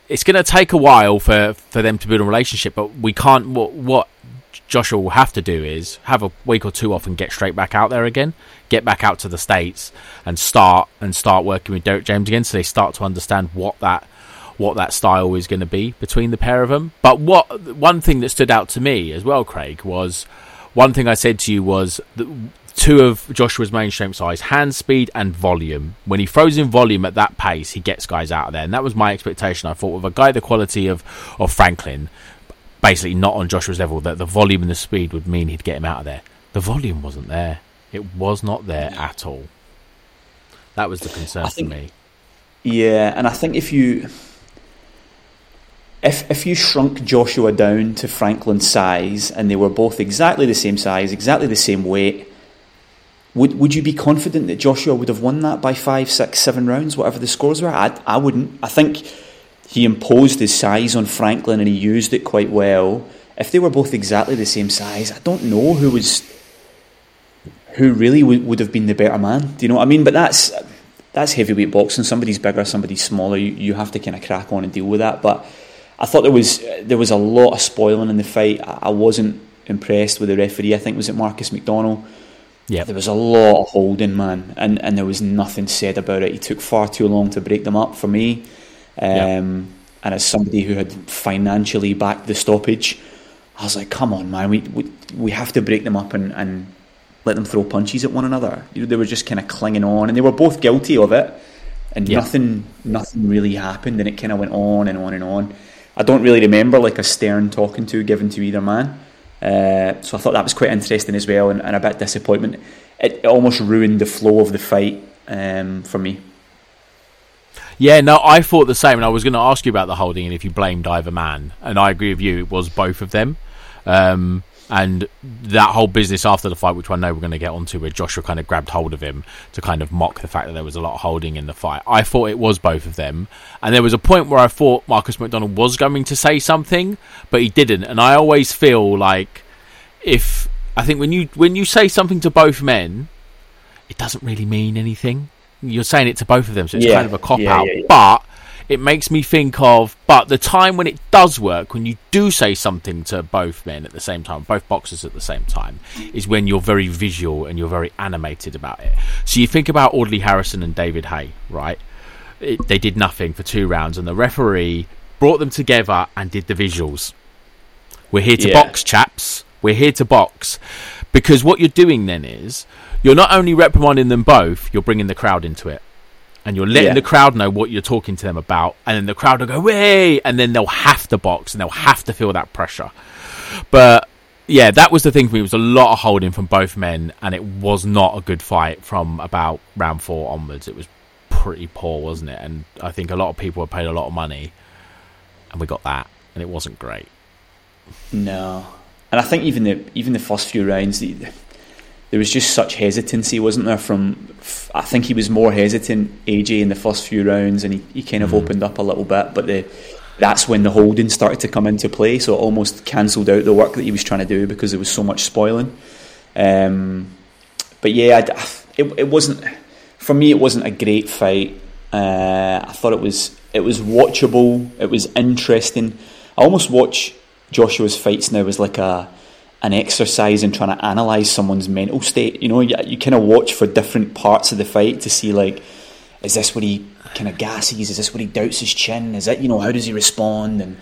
it's 0.09 0.23
going 0.23 0.35
to 0.35 0.43
take 0.43 0.73
a 0.73 0.77
while 0.77 1.19
for 1.19 1.53
for 1.53 1.81
them 1.81 1.97
to 1.97 2.07
build 2.07 2.21
a 2.21 2.23
relationship. 2.23 2.75
But 2.75 2.95
we 2.95 3.13
can't. 3.13 3.47
What 3.47 3.73
what 3.73 4.07
Joshua 4.67 4.99
will 4.99 5.11
have 5.11 5.33
to 5.33 5.41
do 5.41 5.63
is 5.63 5.97
have 6.03 6.23
a 6.23 6.31
week 6.45 6.65
or 6.65 6.71
two 6.71 6.93
off 6.93 7.07
and 7.07 7.17
get 7.17 7.31
straight 7.31 7.55
back 7.55 7.75
out 7.75 7.89
there 7.89 8.05
again, 8.05 8.33
get 8.69 8.83
back 8.83 9.03
out 9.03 9.19
to 9.19 9.29
the 9.29 9.37
states 9.37 9.91
and 10.25 10.37
start 10.37 10.89
and 10.99 11.15
start 11.15 11.45
working 11.45 11.73
with 11.73 11.83
Derrick 11.83 12.05
James 12.05 12.27
again, 12.27 12.43
so 12.43 12.57
they 12.57 12.63
start 12.63 12.95
to 12.95 13.03
understand 13.03 13.49
what 13.53 13.79
that 13.79 14.07
what 14.63 14.77
that 14.77 14.93
style 14.93 15.35
is 15.35 15.47
going 15.47 15.59
to 15.59 15.65
be 15.65 15.93
between 15.99 16.31
the 16.31 16.37
pair 16.37 16.63
of 16.63 16.69
them. 16.69 16.93
But 17.01 17.19
what 17.19 17.75
one 17.75 18.01
thing 18.01 18.21
that 18.21 18.29
stood 18.29 18.49
out 18.49 18.69
to 18.69 18.81
me 18.81 19.11
as 19.11 19.23
well, 19.23 19.43
Craig, 19.43 19.83
was 19.83 20.23
one 20.73 20.93
thing 20.93 21.07
I 21.07 21.13
said 21.13 21.37
to 21.39 21.53
you 21.53 21.61
was 21.61 21.99
that 22.15 22.27
two 22.73 23.01
of 23.01 23.27
Joshua's 23.31 23.71
main 23.71 23.91
strengths 23.91 24.21
are 24.21 24.31
his 24.31 24.41
hand 24.41 24.73
speed 24.73 25.11
and 25.13 25.35
volume. 25.35 25.95
When 26.05 26.19
he 26.19 26.25
throws 26.25 26.57
in 26.57 26.69
volume 26.69 27.05
at 27.05 27.15
that 27.15 27.37
pace, 27.37 27.71
he 27.71 27.79
gets 27.79 28.05
guys 28.05 28.31
out 28.31 28.47
of 28.47 28.53
there, 28.53 28.63
and 28.63 28.73
that 28.73 28.83
was 28.83 28.95
my 28.95 29.13
expectation. 29.13 29.69
I 29.69 29.73
thought 29.73 29.95
with 29.95 30.05
a 30.05 30.15
guy 30.15 30.31
the 30.31 30.41
quality 30.41 30.87
of 30.87 31.03
of 31.39 31.51
Franklin, 31.51 32.09
basically 32.81 33.15
not 33.15 33.35
on 33.35 33.49
Joshua's 33.49 33.79
level, 33.79 33.99
that 34.01 34.17
the 34.17 34.25
volume 34.25 34.61
and 34.61 34.71
the 34.71 34.75
speed 34.75 35.13
would 35.13 35.27
mean 35.27 35.49
he'd 35.49 35.63
get 35.63 35.77
him 35.77 35.85
out 35.85 35.99
of 35.99 36.05
there. 36.05 36.21
The 36.53 36.59
volume 36.59 37.01
wasn't 37.01 37.27
there. 37.27 37.59
It 37.91 38.15
was 38.15 38.43
not 38.43 38.65
there 38.65 38.91
at 38.97 39.25
all. 39.25 39.43
That 40.75 40.89
was 40.89 41.01
the 41.01 41.09
concern 41.09 41.45
I 41.45 41.49
for 41.49 41.63
me. 41.63 41.89
Yeah, 42.63 43.13
and 43.15 43.27
I 43.27 43.31
think 43.31 43.55
if 43.55 43.71
you 43.73 44.09
if 46.03 46.29
if 46.29 46.45
you 46.45 46.53
shrunk 46.53 47.03
Joshua 47.05 47.51
down 47.51 47.95
to 47.95 48.07
Franklin's 48.07 48.69
size 48.69 49.31
and 49.31 49.49
they 49.49 49.55
were 49.55 49.69
both 49.69 49.99
exactly 49.99 50.45
the 50.45 50.53
same 50.53 50.77
size, 50.77 51.13
exactly 51.13 51.47
the 51.47 51.55
same 51.55 51.85
weight, 51.85 52.31
would 53.33 53.57
would 53.57 53.73
you 53.73 53.81
be 53.81 53.93
confident 53.93 54.47
that 54.47 54.57
Joshua 54.57 54.93
would 54.95 55.07
have 55.07 55.21
won 55.21 55.39
that 55.39 55.61
by 55.61 55.73
five, 55.73 56.11
six, 56.11 56.39
seven 56.39 56.67
rounds, 56.67 56.97
whatever 56.97 57.19
the 57.19 57.27
scores 57.27 57.61
were? 57.61 57.69
I 57.69 57.97
I 58.05 58.17
wouldn't. 58.17 58.59
I 58.61 58.67
think 58.67 58.97
he 59.67 59.85
imposed 59.85 60.39
his 60.39 60.53
size 60.53 60.95
on 60.95 61.05
Franklin 61.05 61.59
and 61.59 61.69
he 61.69 61.75
used 61.75 62.13
it 62.13 62.25
quite 62.25 62.49
well. 62.49 63.07
If 63.37 63.51
they 63.51 63.59
were 63.59 63.69
both 63.69 63.93
exactly 63.93 64.35
the 64.35 64.45
same 64.45 64.69
size, 64.69 65.11
I 65.11 65.19
don't 65.19 65.43
know 65.43 65.73
who 65.73 65.89
was 65.89 66.21
who 67.77 67.93
really 67.93 68.23
would, 68.23 68.45
would 68.45 68.59
have 68.59 68.71
been 68.71 68.85
the 68.87 68.93
better 68.93 69.17
man. 69.17 69.55
Do 69.55 69.65
you 69.65 69.69
know 69.69 69.75
what 69.75 69.83
I 69.83 69.85
mean? 69.85 70.03
But 70.03 70.13
that's 70.13 70.51
that's 71.13 71.33
heavyweight 71.33 71.71
boxing. 71.71 72.03
Somebody's 72.03 72.39
bigger, 72.39 72.65
somebody's 72.65 73.03
smaller. 73.03 73.37
You, 73.37 73.53
you 73.53 73.73
have 73.73 73.91
to 73.91 73.99
kind 73.99 74.17
of 74.17 74.21
crack 74.21 74.51
on 74.51 74.65
and 74.65 74.73
deal 74.73 74.85
with 74.85 74.99
that. 74.99 75.21
But 75.21 75.45
I 76.03 76.05
thought 76.05 76.23
there 76.27 76.37
was 76.41 76.59
there 76.89 76.97
was 76.97 77.11
a 77.11 77.15
lot 77.15 77.51
of 77.53 77.61
spoiling 77.61 78.09
in 78.09 78.17
the 78.17 78.23
fight. 78.37 78.59
I, 78.89 78.89
wasn't 78.89 79.33
impressed 79.67 80.19
with 80.19 80.27
the 80.29 80.35
referee. 80.45 80.75
I 80.75 80.77
think 80.83 80.97
was 80.97 81.07
it 81.09 81.15
Marcus 81.15 81.49
McDonnell. 81.51 82.03
Yeah, 82.67 82.83
There 82.85 82.95
was 82.95 83.07
a 83.07 83.13
lot 83.13 83.61
of 83.61 83.67
holding, 83.69 84.15
man, 84.15 84.53
and, 84.57 84.81
and 84.83 84.97
there 84.97 85.05
was 85.05 85.21
nothing 85.21 85.67
said 85.67 85.97
about 85.97 86.23
it. 86.23 86.31
He 86.31 86.39
took 86.39 86.61
far 86.61 86.87
too 86.87 87.07
long 87.09 87.29
to 87.31 87.41
break 87.41 87.63
them 87.63 87.75
up 87.75 87.95
for 87.95 88.07
me. 88.07 88.43
Um, 89.01 89.09
Yeah. 89.17 89.37
And 90.05 90.13
as 90.13 90.25
somebody 90.25 90.61
who 90.67 90.73
had 90.73 90.91
financially 91.09 91.93
backed 91.93 92.27
the 92.27 92.35
stoppage, 92.35 92.99
I 93.57 93.63
was 93.63 93.75
like, 93.77 93.89
come 93.89 94.11
on, 94.13 94.29
man, 94.31 94.49
we 94.49 94.59
we, 94.77 94.83
we 95.25 95.31
have 95.31 95.51
to 95.53 95.61
break 95.61 95.83
them 95.85 95.95
up 95.95 96.13
and, 96.13 96.33
and 96.33 96.67
let 97.25 97.35
them 97.37 97.45
throw 97.45 97.63
punches 97.63 98.03
at 98.03 98.11
one 98.11 98.25
another. 98.25 98.65
You 98.73 98.81
know, 98.81 98.87
they 98.91 98.97
were 98.97 99.11
just 99.15 99.25
kind 99.25 99.39
of 99.39 99.47
clinging 99.47 99.85
on, 99.85 100.09
and 100.09 100.17
they 100.17 100.21
were 100.21 100.33
both 100.45 100.59
guilty 100.59 100.97
of 100.97 101.11
it, 101.13 101.27
and 101.95 102.09
Yeah. 102.09 102.19
nothing 102.19 102.63
nothing 102.83 103.29
really 103.29 103.55
happened, 103.55 103.99
and 104.01 104.07
it 104.09 104.17
kind 104.21 104.33
of 104.33 104.39
went 104.39 104.51
on 104.51 104.87
and 104.89 104.97
on 104.97 105.13
and 105.13 105.23
on. 105.23 105.53
I 105.95 106.03
don't 106.03 106.23
really 106.23 106.41
remember 106.41 106.79
like 106.79 106.97
a 106.97 107.03
stern 107.03 107.49
talking 107.49 107.85
to 107.87 108.03
given 108.03 108.29
to 108.29 108.41
either 108.41 108.61
man. 108.61 108.99
Uh, 109.41 110.01
so 110.01 110.17
I 110.17 110.21
thought 110.21 110.33
that 110.33 110.43
was 110.43 110.53
quite 110.53 110.71
interesting 110.71 111.15
as 111.15 111.27
well, 111.27 111.49
and, 111.49 111.61
and 111.61 111.75
a 111.75 111.79
bit 111.79 111.99
disappointment. 111.99 112.55
It, 112.99 113.13
it 113.23 113.25
almost 113.25 113.59
ruined 113.59 113.99
the 113.99 114.05
flow 114.05 114.39
of 114.39 114.51
the 114.51 114.59
fight 114.59 115.03
um, 115.27 115.83
for 115.83 115.97
me. 115.97 116.21
Yeah, 117.77 118.01
no, 118.01 118.19
I 118.23 118.41
thought 118.41 118.65
the 118.65 118.75
same, 118.75 118.97
and 118.97 119.05
I 119.05 119.09
was 119.09 119.23
going 119.23 119.33
to 119.33 119.39
ask 119.39 119.65
you 119.65 119.69
about 119.71 119.87
the 119.87 119.95
holding 119.95 120.25
and 120.25 120.33
if 120.33 120.43
you 120.43 120.49
blamed 120.49 120.87
either 120.87 121.11
man, 121.11 121.53
and 121.61 121.77
I 121.77 121.89
agree 121.89 122.13
with 122.13 122.21
you. 122.21 122.39
It 122.39 122.51
was 122.51 122.69
both 122.69 123.01
of 123.01 123.11
them, 123.11 123.37
um, 123.85 124.43
and 124.75 125.07
that 125.43 125.69
whole 125.69 125.85
business 125.85 126.25
after 126.25 126.49
the 126.49 126.55
fight, 126.55 126.75
which 126.75 126.89
I 126.89 126.95
know 126.95 127.13
we're 127.13 127.19
going 127.19 127.29
to 127.31 127.37
get 127.37 127.51
onto, 127.51 127.77
where 127.79 127.91
Joshua 127.91 128.23
kind 128.23 128.39
of 128.39 128.47
grabbed 128.47 128.69
hold 128.69 128.91
of 128.91 129.01
him 129.01 129.23
to 129.51 129.61
kind 129.61 129.83
of 129.83 129.91
mock 129.91 130.21
the 130.21 130.27
fact 130.27 130.47
that 130.47 130.53
there 130.53 130.63
was 130.63 130.75
a 130.75 130.81
lot 130.81 130.95
of 130.95 131.01
holding 131.01 131.35
in 131.35 131.45
the 131.45 131.53
fight. 131.53 131.83
I 131.85 132.01
thought 132.01 132.29
it 132.29 132.39
was 132.39 132.57
both 132.57 132.87
of 132.87 132.95
them, 132.95 133.27
and 133.61 133.75
there 133.75 133.83
was 133.83 133.93
a 133.93 133.99
point 133.99 134.27
where 134.29 134.39
I 134.39 134.47
thought 134.47 134.83
Marcus 134.87 135.17
McDonnell 135.17 135.53
was 135.53 135.77
going 135.77 136.03
to 136.05 136.15
say 136.15 136.39
something, 136.39 136.97
but 137.29 137.41
he 137.43 137.49
didn't, 137.49 137.83
and 137.83 138.01
I 138.01 138.15
always 138.15 138.51
feel 138.51 138.97
like 138.97 139.43
if 140.01 140.49
I 140.75 140.83
think 140.83 140.99
when 140.99 141.11
you 141.11 141.29
when 141.35 141.55
you 141.55 141.65
say 141.65 141.87
something 141.87 142.19
to 142.21 142.31
both 142.31 142.63
men, 142.63 143.09
it 143.89 143.97
doesn't 143.99 144.23
really 144.23 144.45
mean 144.45 144.75
anything. 144.75 145.29
You're 145.61 145.83
saying 145.83 146.07
it 146.07 146.17
to 146.17 146.25
both 146.25 146.47
of 146.49 146.55
them, 146.55 146.67
so 146.67 146.77
it's 146.77 146.85
Yeah. 146.87 146.95
kind 146.95 147.05
of 147.05 147.13
a 147.13 147.19
cop 147.19 147.39
Yeah, 147.39 147.57
out. 147.59 147.67
yeah. 147.67 147.81
But 147.87 148.23
it 148.69 148.79
makes 148.79 149.11
me 149.11 149.21
think 149.21 149.59
of 149.59 149.95
but 150.07 150.27
the 150.27 150.37
time 150.37 150.77
when 150.77 150.87
it 150.87 150.99
does 151.11 151.39
work, 151.39 151.73
when 151.73 151.85
you 151.85 151.97
do 152.11 152.31
say 152.31 152.53
something 152.53 153.03
to 153.05 153.23
both 153.23 153.65
men 153.65 153.85
at 153.85 153.91
the 153.91 153.99
same 153.99 154.23
time, 154.23 154.43
both 154.43 154.67
boxers 154.67 155.03
at 155.03 155.13
the 155.13 155.21
same 155.21 155.43
time, 155.45 155.79
is 156.13 156.27
when 156.27 156.47
you're 156.47 156.61
very 156.61 156.87
visual 156.87 157.45
and 157.45 157.57
you're 157.57 157.67
very 157.67 157.91
animated 157.97 158.55
about 158.55 158.79
it. 158.79 158.93
So 159.25 159.39
you 159.39 159.47
think 159.47 159.69
about 159.69 159.93
Audley 159.93 160.19
Harrison 160.19 160.61
and 160.63 160.75
David 160.75 161.05
Haye, 161.05 161.31
right? 161.49 161.79
It, 162.39 162.67
they 162.67 162.77
did 162.77 162.95
nothing 162.97 163.33
for 163.33 163.43
two 163.43 163.67
rounds, 163.67 163.97
and 163.97 164.07
the 164.07 164.15
referee 164.15 164.87
brought 165.19 165.39
them 165.39 165.49
together 165.49 166.07
and 166.15 166.29
did 166.29 166.47
the 166.47 166.53
visuals. 166.53 167.13
We're 168.11 168.21
here 168.23 168.37
to 168.37 168.49
Yeah. 168.49 168.63
box, 168.63 168.83
chaps. 168.83 169.43
We're 169.61 169.73
here 169.73 169.93
to 169.93 170.05
box. 170.05 170.59
Because 171.11 171.43
what 171.43 171.59
you're 171.59 171.69
doing 171.69 172.05
then 172.05 172.25
is 172.25 172.65
you're 173.01 173.15
not 173.15 173.31
only 173.31 173.53
reprimanding 173.53 174.09
them 174.09 174.23
both, 174.23 174.69
you're 174.73 174.83
bringing 174.83 175.07
the 175.07 175.15
crowd 175.15 175.45
into 175.45 175.69
it. 175.69 175.81
And 176.45 176.55
you're 176.57 176.67
letting 176.67 176.89
Yeah. 176.89 176.93
the 176.93 177.01
crowd 177.01 177.35
know 177.35 177.49
what 177.49 177.69
you're 177.69 177.81
talking 177.81 178.15
to 178.17 178.25
them 178.25 178.37
about. 178.37 178.75
And 178.85 178.97
then 178.97 179.05
the 179.05 179.13
crowd 179.13 179.39
will 179.39 179.47
go, 179.47 179.59
way! 179.61 180.19
And 180.21 180.37
then 180.37 180.51
they'll 180.53 180.65
have 180.65 181.07
to 181.09 181.17
box 181.17 181.53
and 181.53 181.61
they'll 181.61 181.69
have 181.69 182.03
to 182.05 182.13
feel 182.13 182.33
that 182.33 182.51
pressure. 182.51 182.91
But 183.71 184.09
yeah, 184.47 184.71
that 184.71 184.91
was 184.91 185.03
the 185.03 185.11
thing 185.11 185.29
for 185.29 185.35
me. 185.35 185.39
It 185.39 185.43
was 185.43 185.53
a 185.53 185.57
lot 185.57 185.93
of 185.93 185.99
holding 185.99 186.31
from 186.31 186.47
both 186.47 186.75
men, 186.75 187.13
and 187.21 187.33
it 187.33 187.43
was 187.43 187.85
not 187.85 188.17
a 188.17 188.21
good 188.21 188.41
fight 188.41 188.83
from 188.83 189.19
about 189.21 189.61
round 189.77 190.01
four 190.01 190.31
onwards. 190.33 190.67
It 190.67 190.75
was 190.75 190.87
pretty 191.29 191.69
poor, 191.73 192.01
wasn't 192.01 192.31
it? 192.31 192.39
And 192.41 192.65
I 192.81 192.91
think 192.91 193.09
a 193.09 193.15
lot 193.15 193.29
of 193.29 193.37
people 193.37 193.63
had 193.65 193.71
paid 193.71 193.85
a 193.85 193.93
lot 193.93 194.07
of 194.07 194.13
money, 194.13 194.51
and 195.51 195.61
we 195.61 195.67
got 195.67 195.83
that, 195.83 196.09
and 196.35 196.41
it 196.41 196.49
wasn't 196.49 196.77
great. 196.77 197.07
No, 198.11 198.65
and 199.11 199.19
I 199.21 199.23
think 199.23 199.43
even 199.43 199.63
the 199.63 199.83
even 199.95 200.13
the 200.13 200.19
first 200.19 200.49
few 200.49 200.67
rounds, 200.67 200.99
the, 200.99 201.13
there 202.13 202.19
was 202.19 202.29
just 202.29 202.53
such 202.53 202.75
hesitancy, 202.75 203.39
wasn't 203.39 203.65
there? 203.65 203.79
From 203.79 204.35
I 204.75 204.81
think 204.81 205.05
he 205.05 205.15
was 205.15 205.31
more 205.31 205.51
hesitant, 205.51 206.11
AJ, 206.27 206.61
in 206.61 206.69
the 206.69 206.75
first 206.75 207.07
few 207.07 207.27
rounds, 207.27 207.63
and 207.63 207.73
he, 207.73 207.83
he 207.91 208.03
kind 208.03 208.21
of 208.21 208.35
opened 208.35 208.61
up 208.61 208.77
a 208.77 208.83
little 208.83 209.03
bit. 209.03 209.33
But 209.33 209.47
the 209.47 209.65
that's 210.19 210.47
when 210.47 210.61
the 210.61 210.69
holding 210.69 211.09
started 211.09 211.39
to 211.39 211.47
come 211.47 211.65
into 211.65 211.89
play, 211.89 212.19
so 212.19 212.35
it 212.35 212.37
almost 212.37 212.85
cancelled 212.85 213.31
out 213.31 213.45
the 213.45 213.51
work 213.51 213.73
that 213.73 213.81
he 213.81 213.89
was 213.89 214.03
trying 214.03 214.19
to 214.19 214.27
do 214.27 214.45
because 214.45 214.69
there 214.69 214.77
was 214.77 214.91
so 214.91 215.03
much 215.03 215.21
spoiling. 215.21 215.75
Um, 216.35 217.07
but 217.81 217.93
yeah, 217.93 218.17
I, 218.17 218.47
it 218.77 218.93
it 218.99 219.07
wasn't 219.07 219.43
for 219.97 220.13
me. 220.13 220.29
It 220.29 220.37
wasn't 220.37 220.67
a 220.67 220.71
great 220.71 221.09
fight. 221.09 221.59
Uh, 221.91 222.63
I 222.63 222.73
thought 222.73 222.93
it 222.93 222.99
was 222.99 223.35
it 223.53 223.61
was 223.61 223.81
watchable. 223.81 224.69
It 224.79 224.91
was 224.91 225.07
interesting. 225.15 225.97
I 226.37 226.43
almost 226.43 226.69
watch 226.69 227.15
Joshua's 227.49 227.97
fights 227.97 228.31
now 228.31 228.45
as 228.45 228.59
like 228.59 228.77
a 228.77 229.09
an 229.63 229.71
exercise 229.71 230.43
in 230.43 230.51
trying 230.51 230.77
to 230.77 230.85
analyze 230.85 231.31
someone's 231.31 231.69
mental 231.69 232.01
state. 232.01 232.43
You 232.43 232.49
know, 232.49 232.59
you, 232.59 232.75
you 232.85 232.97
kind 232.97 233.15
of 233.15 233.23
watch 233.23 233.53
for 233.53 233.65
different 233.65 234.13
parts 234.13 234.51
of 234.51 234.57
the 234.57 234.65
fight 234.65 234.99
to 235.01 235.09
see 235.09 235.31
like, 235.31 235.63
is 236.21 236.33
this 236.33 236.53
what 236.53 236.63
he 236.65 236.85
kind 237.15 237.29
of 237.29 237.37
gasses? 237.37 237.89
Is 237.89 237.97
this 237.97 238.13
what 238.13 238.19
he 238.19 238.27
doubts 238.27 238.59
his 238.59 238.73
chin? 238.73 239.15
Is 239.15 239.27
it 239.27 239.39
you 239.39 239.47
know 239.47 239.59
how 239.59 239.71
does 239.71 239.85
he 239.85 239.93
respond? 239.93 240.61
And 240.61 240.77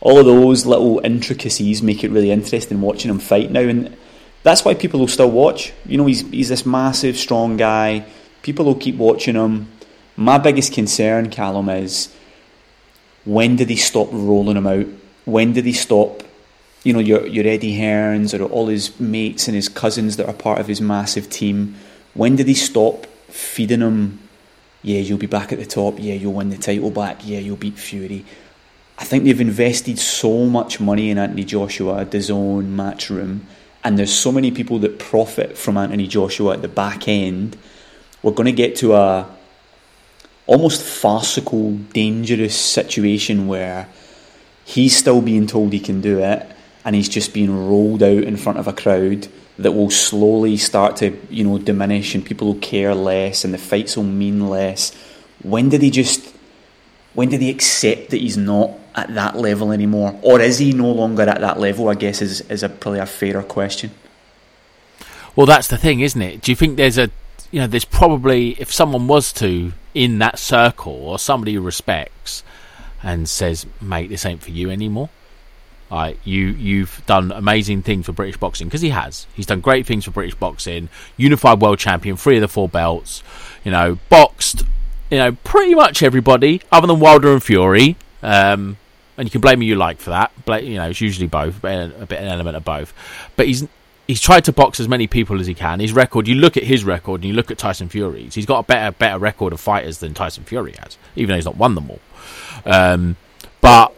all 0.00 0.18
of 0.18 0.26
those 0.26 0.66
little 0.66 1.00
intricacies 1.04 1.82
make 1.82 2.04
it 2.04 2.10
really 2.10 2.30
interesting 2.30 2.80
watching 2.80 3.10
him 3.10 3.18
fight 3.18 3.50
now, 3.50 3.60
and 3.60 3.96
that's 4.44 4.64
why 4.64 4.74
people 4.74 5.00
will 5.00 5.08
still 5.08 5.30
watch. 5.30 5.72
You 5.84 5.98
know, 5.98 6.06
he's 6.06 6.22
he's 6.30 6.48
this 6.48 6.64
massive, 6.64 7.16
strong 7.16 7.56
guy. 7.56 8.06
People 8.42 8.64
will 8.64 8.76
keep 8.76 8.96
watching 8.96 9.34
him. 9.34 9.68
My 10.16 10.38
biggest 10.38 10.72
concern, 10.72 11.30
Callum, 11.30 11.68
is 11.68 12.14
when 13.24 13.56
did 13.56 13.70
he 13.70 13.76
stop 13.76 14.08
rolling 14.12 14.56
him 14.56 14.66
out? 14.66 14.86
When 15.24 15.52
did 15.52 15.64
he 15.64 15.72
stop 15.72 16.22
you 16.84 16.92
know, 16.92 16.98
your, 16.98 17.26
your 17.26 17.46
Eddie 17.46 17.78
Hearns 17.78 18.38
or 18.38 18.44
all 18.44 18.66
his 18.66 18.98
mates 18.98 19.46
and 19.46 19.54
his 19.54 19.68
cousins 19.68 20.16
that 20.16 20.26
are 20.26 20.32
part 20.34 20.58
of 20.58 20.66
his 20.66 20.80
massive 20.80 21.30
team, 21.30 21.76
when 22.14 22.36
did 22.36 22.48
he 22.48 22.54
stop 22.54 23.06
feeding 23.28 23.80
them, 23.80 24.18
yeah, 24.82 24.98
you'll 24.98 25.18
be 25.18 25.26
back 25.26 25.52
at 25.52 25.58
the 25.58 25.66
top, 25.66 25.94
yeah, 25.98 26.14
you'll 26.14 26.32
win 26.32 26.50
the 26.50 26.58
title 26.58 26.90
back, 26.90 27.20
yeah, 27.24 27.38
you'll 27.38 27.56
beat 27.56 27.78
Fury. 27.78 28.24
I 28.98 29.04
think 29.04 29.24
they've 29.24 29.40
invested 29.40 29.98
so 29.98 30.44
much 30.46 30.80
money 30.80 31.10
in 31.10 31.18
Anthony 31.18 31.44
Joshua, 31.44 32.04
DAZN, 32.04 32.74
Matchroom, 32.74 33.40
and 33.84 33.98
there's 33.98 34.12
so 34.12 34.30
many 34.30 34.50
people 34.50 34.78
that 34.80 34.98
profit 34.98 35.56
from 35.56 35.76
Anthony 35.76 36.06
Joshua 36.06 36.54
at 36.54 36.62
the 36.62 36.68
back 36.68 37.08
end. 37.08 37.56
We're 38.22 38.32
going 38.32 38.46
to 38.46 38.52
get 38.52 38.76
to 38.76 38.94
a 38.94 39.28
almost 40.46 40.82
farcical, 40.82 41.72
dangerous 41.92 42.56
situation 42.56 43.46
where 43.46 43.88
he's 44.64 44.96
still 44.96 45.20
being 45.20 45.46
told 45.46 45.72
he 45.72 45.80
can 45.80 46.00
do 46.00 46.18
it 46.18 46.51
and 46.84 46.94
he's 46.94 47.08
just 47.08 47.32
being 47.32 47.68
rolled 47.68 48.02
out 48.02 48.24
in 48.24 48.36
front 48.36 48.58
of 48.58 48.66
a 48.66 48.72
crowd 48.72 49.28
that 49.58 49.72
will 49.72 49.90
slowly 49.90 50.56
start 50.56 50.96
to 50.96 51.16
you 51.30 51.44
know 51.44 51.58
diminish 51.58 52.14
and 52.14 52.24
people 52.24 52.48
will 52.48 52.60
care 52.60 52.94
less 52.94 53.44
and 53.44 53.52
the 53.52 53.58
fights 53.58 53.96
will 53.96 54.04
mean 54.04 54.48
less. 54.48 54.94
When 55.42 55.68
did 55.68 55.82
he 55.82 55.90
just 55.90 56.34
when 57.14 57.28
did 57.28 57.40
he 57.40 57.50
accept 57.50 58.10
that 58.10 58.20
he's 58.20 58.36
not 58.36 58.72
at 58.94 59.14
that 59.14 59.36
level 59.36 59.72
anymore? 59.72 60.18
Or 60.22 60.40
is 60.40 60.58
he 60.58 60.72
no 60.72 60.90
longer 60.90 61.22
at 61.22 61.40
that 61.40 61.60
level 61.60 61.88
i 61.88 61.94
guess 61.94 62.22
is, 62.22 62.40
is 62.42 62.62
a, 62.62 62.68
probably 62.68 63.00
a 63.00 63.06
fairer 63.06 63.42
question. 63.42 63.90
Well 65.36 65.46
that's 65.46 65.68
the 65.68 65.78
thing 65.78 66.00
isn't 66.00 66.20
it? 66.20 66.42
Do 66.42 66.50
you 66.52 66.56
think 66.56 66.76
there's 66.76 66.98
a 66.98 67.10
you 67.50 67.60
know 67.60 67.66
there's 67.66 67.84
probably 67.84 68.50
if 68.58 68.72
someone 68.72 69.06
was 69.06 69.32
to 69.34 69.72
in 69.94 70.18
that 70.18 70.38
circle 70.38 70.92
or 70.92 71.18
somebody 71.18 71.54
who 71.54 71.60
respects 71.60 72.42
and 73.02 73.28
says 73.28 73.66
mate 73.80 74.08
this 74.08 74.24
ain't 74.24 74.42
for 74.42 74.50
you 74.50 74.70
anymore 74.70 75.10
like 75.92 76.18
you, 76.24 76.46
you've 76.48 77.02
done 77.04 77.30
amazing 77.32 77.82
things 77.82 78.06
for 78.06 78.12
British 78.12 78.38
boxing 78.38 78.66
because 78.66 78.80
he 78.80 78.88
has. 78.88 79.26
He's 79.34 79.46
done 79.46 79.60
great 79.60 79.86
things 79.86 80.06
for 80.06 80.10
British 80.10 80.34
boxing. 80.34 80.88
Unified 81.18 81.60
world 81.60 81.78
champion, 81.78 82.16
three 82.16 82.36
of 82.36 82.40
the 82.40 82.48
four 82.48 82.68
belts. 82.68 83.22
You 83.62 83.70
know, 83.70 83.98
boxed. 84.08 84.64
You 85.10 85.18
know, 85.18 85.32
pretty 85.44 85.74
much 85.74 86.02
everybody 86.02 86.62
other 86.72 86.86
than 86.86 86.98
Wilder 86.98 87.32
and 87.32 87.42
Fury. 87.42 87.96
Um, 88.22 88.78
and 89.18 89.26
you 89.26 89.30
can 89.30 89.42
blame 89.42 89.58
me 89.58 89.66
you 89.66 89.74
like 89.74 89.98
for 89.98 90.10
that. 90.10 90.32
You 90.64 90.76
know, 90.76 90.88
it's 90.88 91.00
usually 91.02 91.26
both, 91.26 91.62
a 91.62 92.06
bit 92.06 92.20
an 92.20 92.28
element 92.28 92.56
of 92.56 92.64
both. 92.64 92.94
But 93.36 93.46
he's 93.46 93.68
he's 94.06 94.20
tried 94.20 94.46
to 94.46 94.52
box 94.52 94.80
as 94.80 94.88
many 94.88 95.06
people 95.06 95.40
as 95.40 95.46
he 95.46 95.52
can. 95.54 95.78
His 95.78 95.92
record, 95.92 96.26
you 96.26 96.36
look 96.36 96.56
at 96.56 96.64
his 96.64 96.84
record 96.84 97.20
and 97.20 97.28
you 97.28 97.34
look 97.34 97.50
at 97.50 97.58
Tyson 97.58 97.90
Fury's. 97.90 98.34
He's 98.34 98.46
got 98.46 98.60
a 98.60 98.62
better 98.62 98.92
better 98.92 99.18
record 99.18 99.52
of 99.52 99.60
fighters 99.60 99.98
than 99.98 100.14
Tyson 100.14 100.44
Fury 100.44 100.74
has, 100.78 100.96
even 101.16 101.28
though 101.28 101.36
he's 101.36 101.44
not 101.44 101.58
won 101.58 101.74
them 101.74 101.90
all. 101.90 102.00
Um, 102.64 103.16
but 103.60 103.94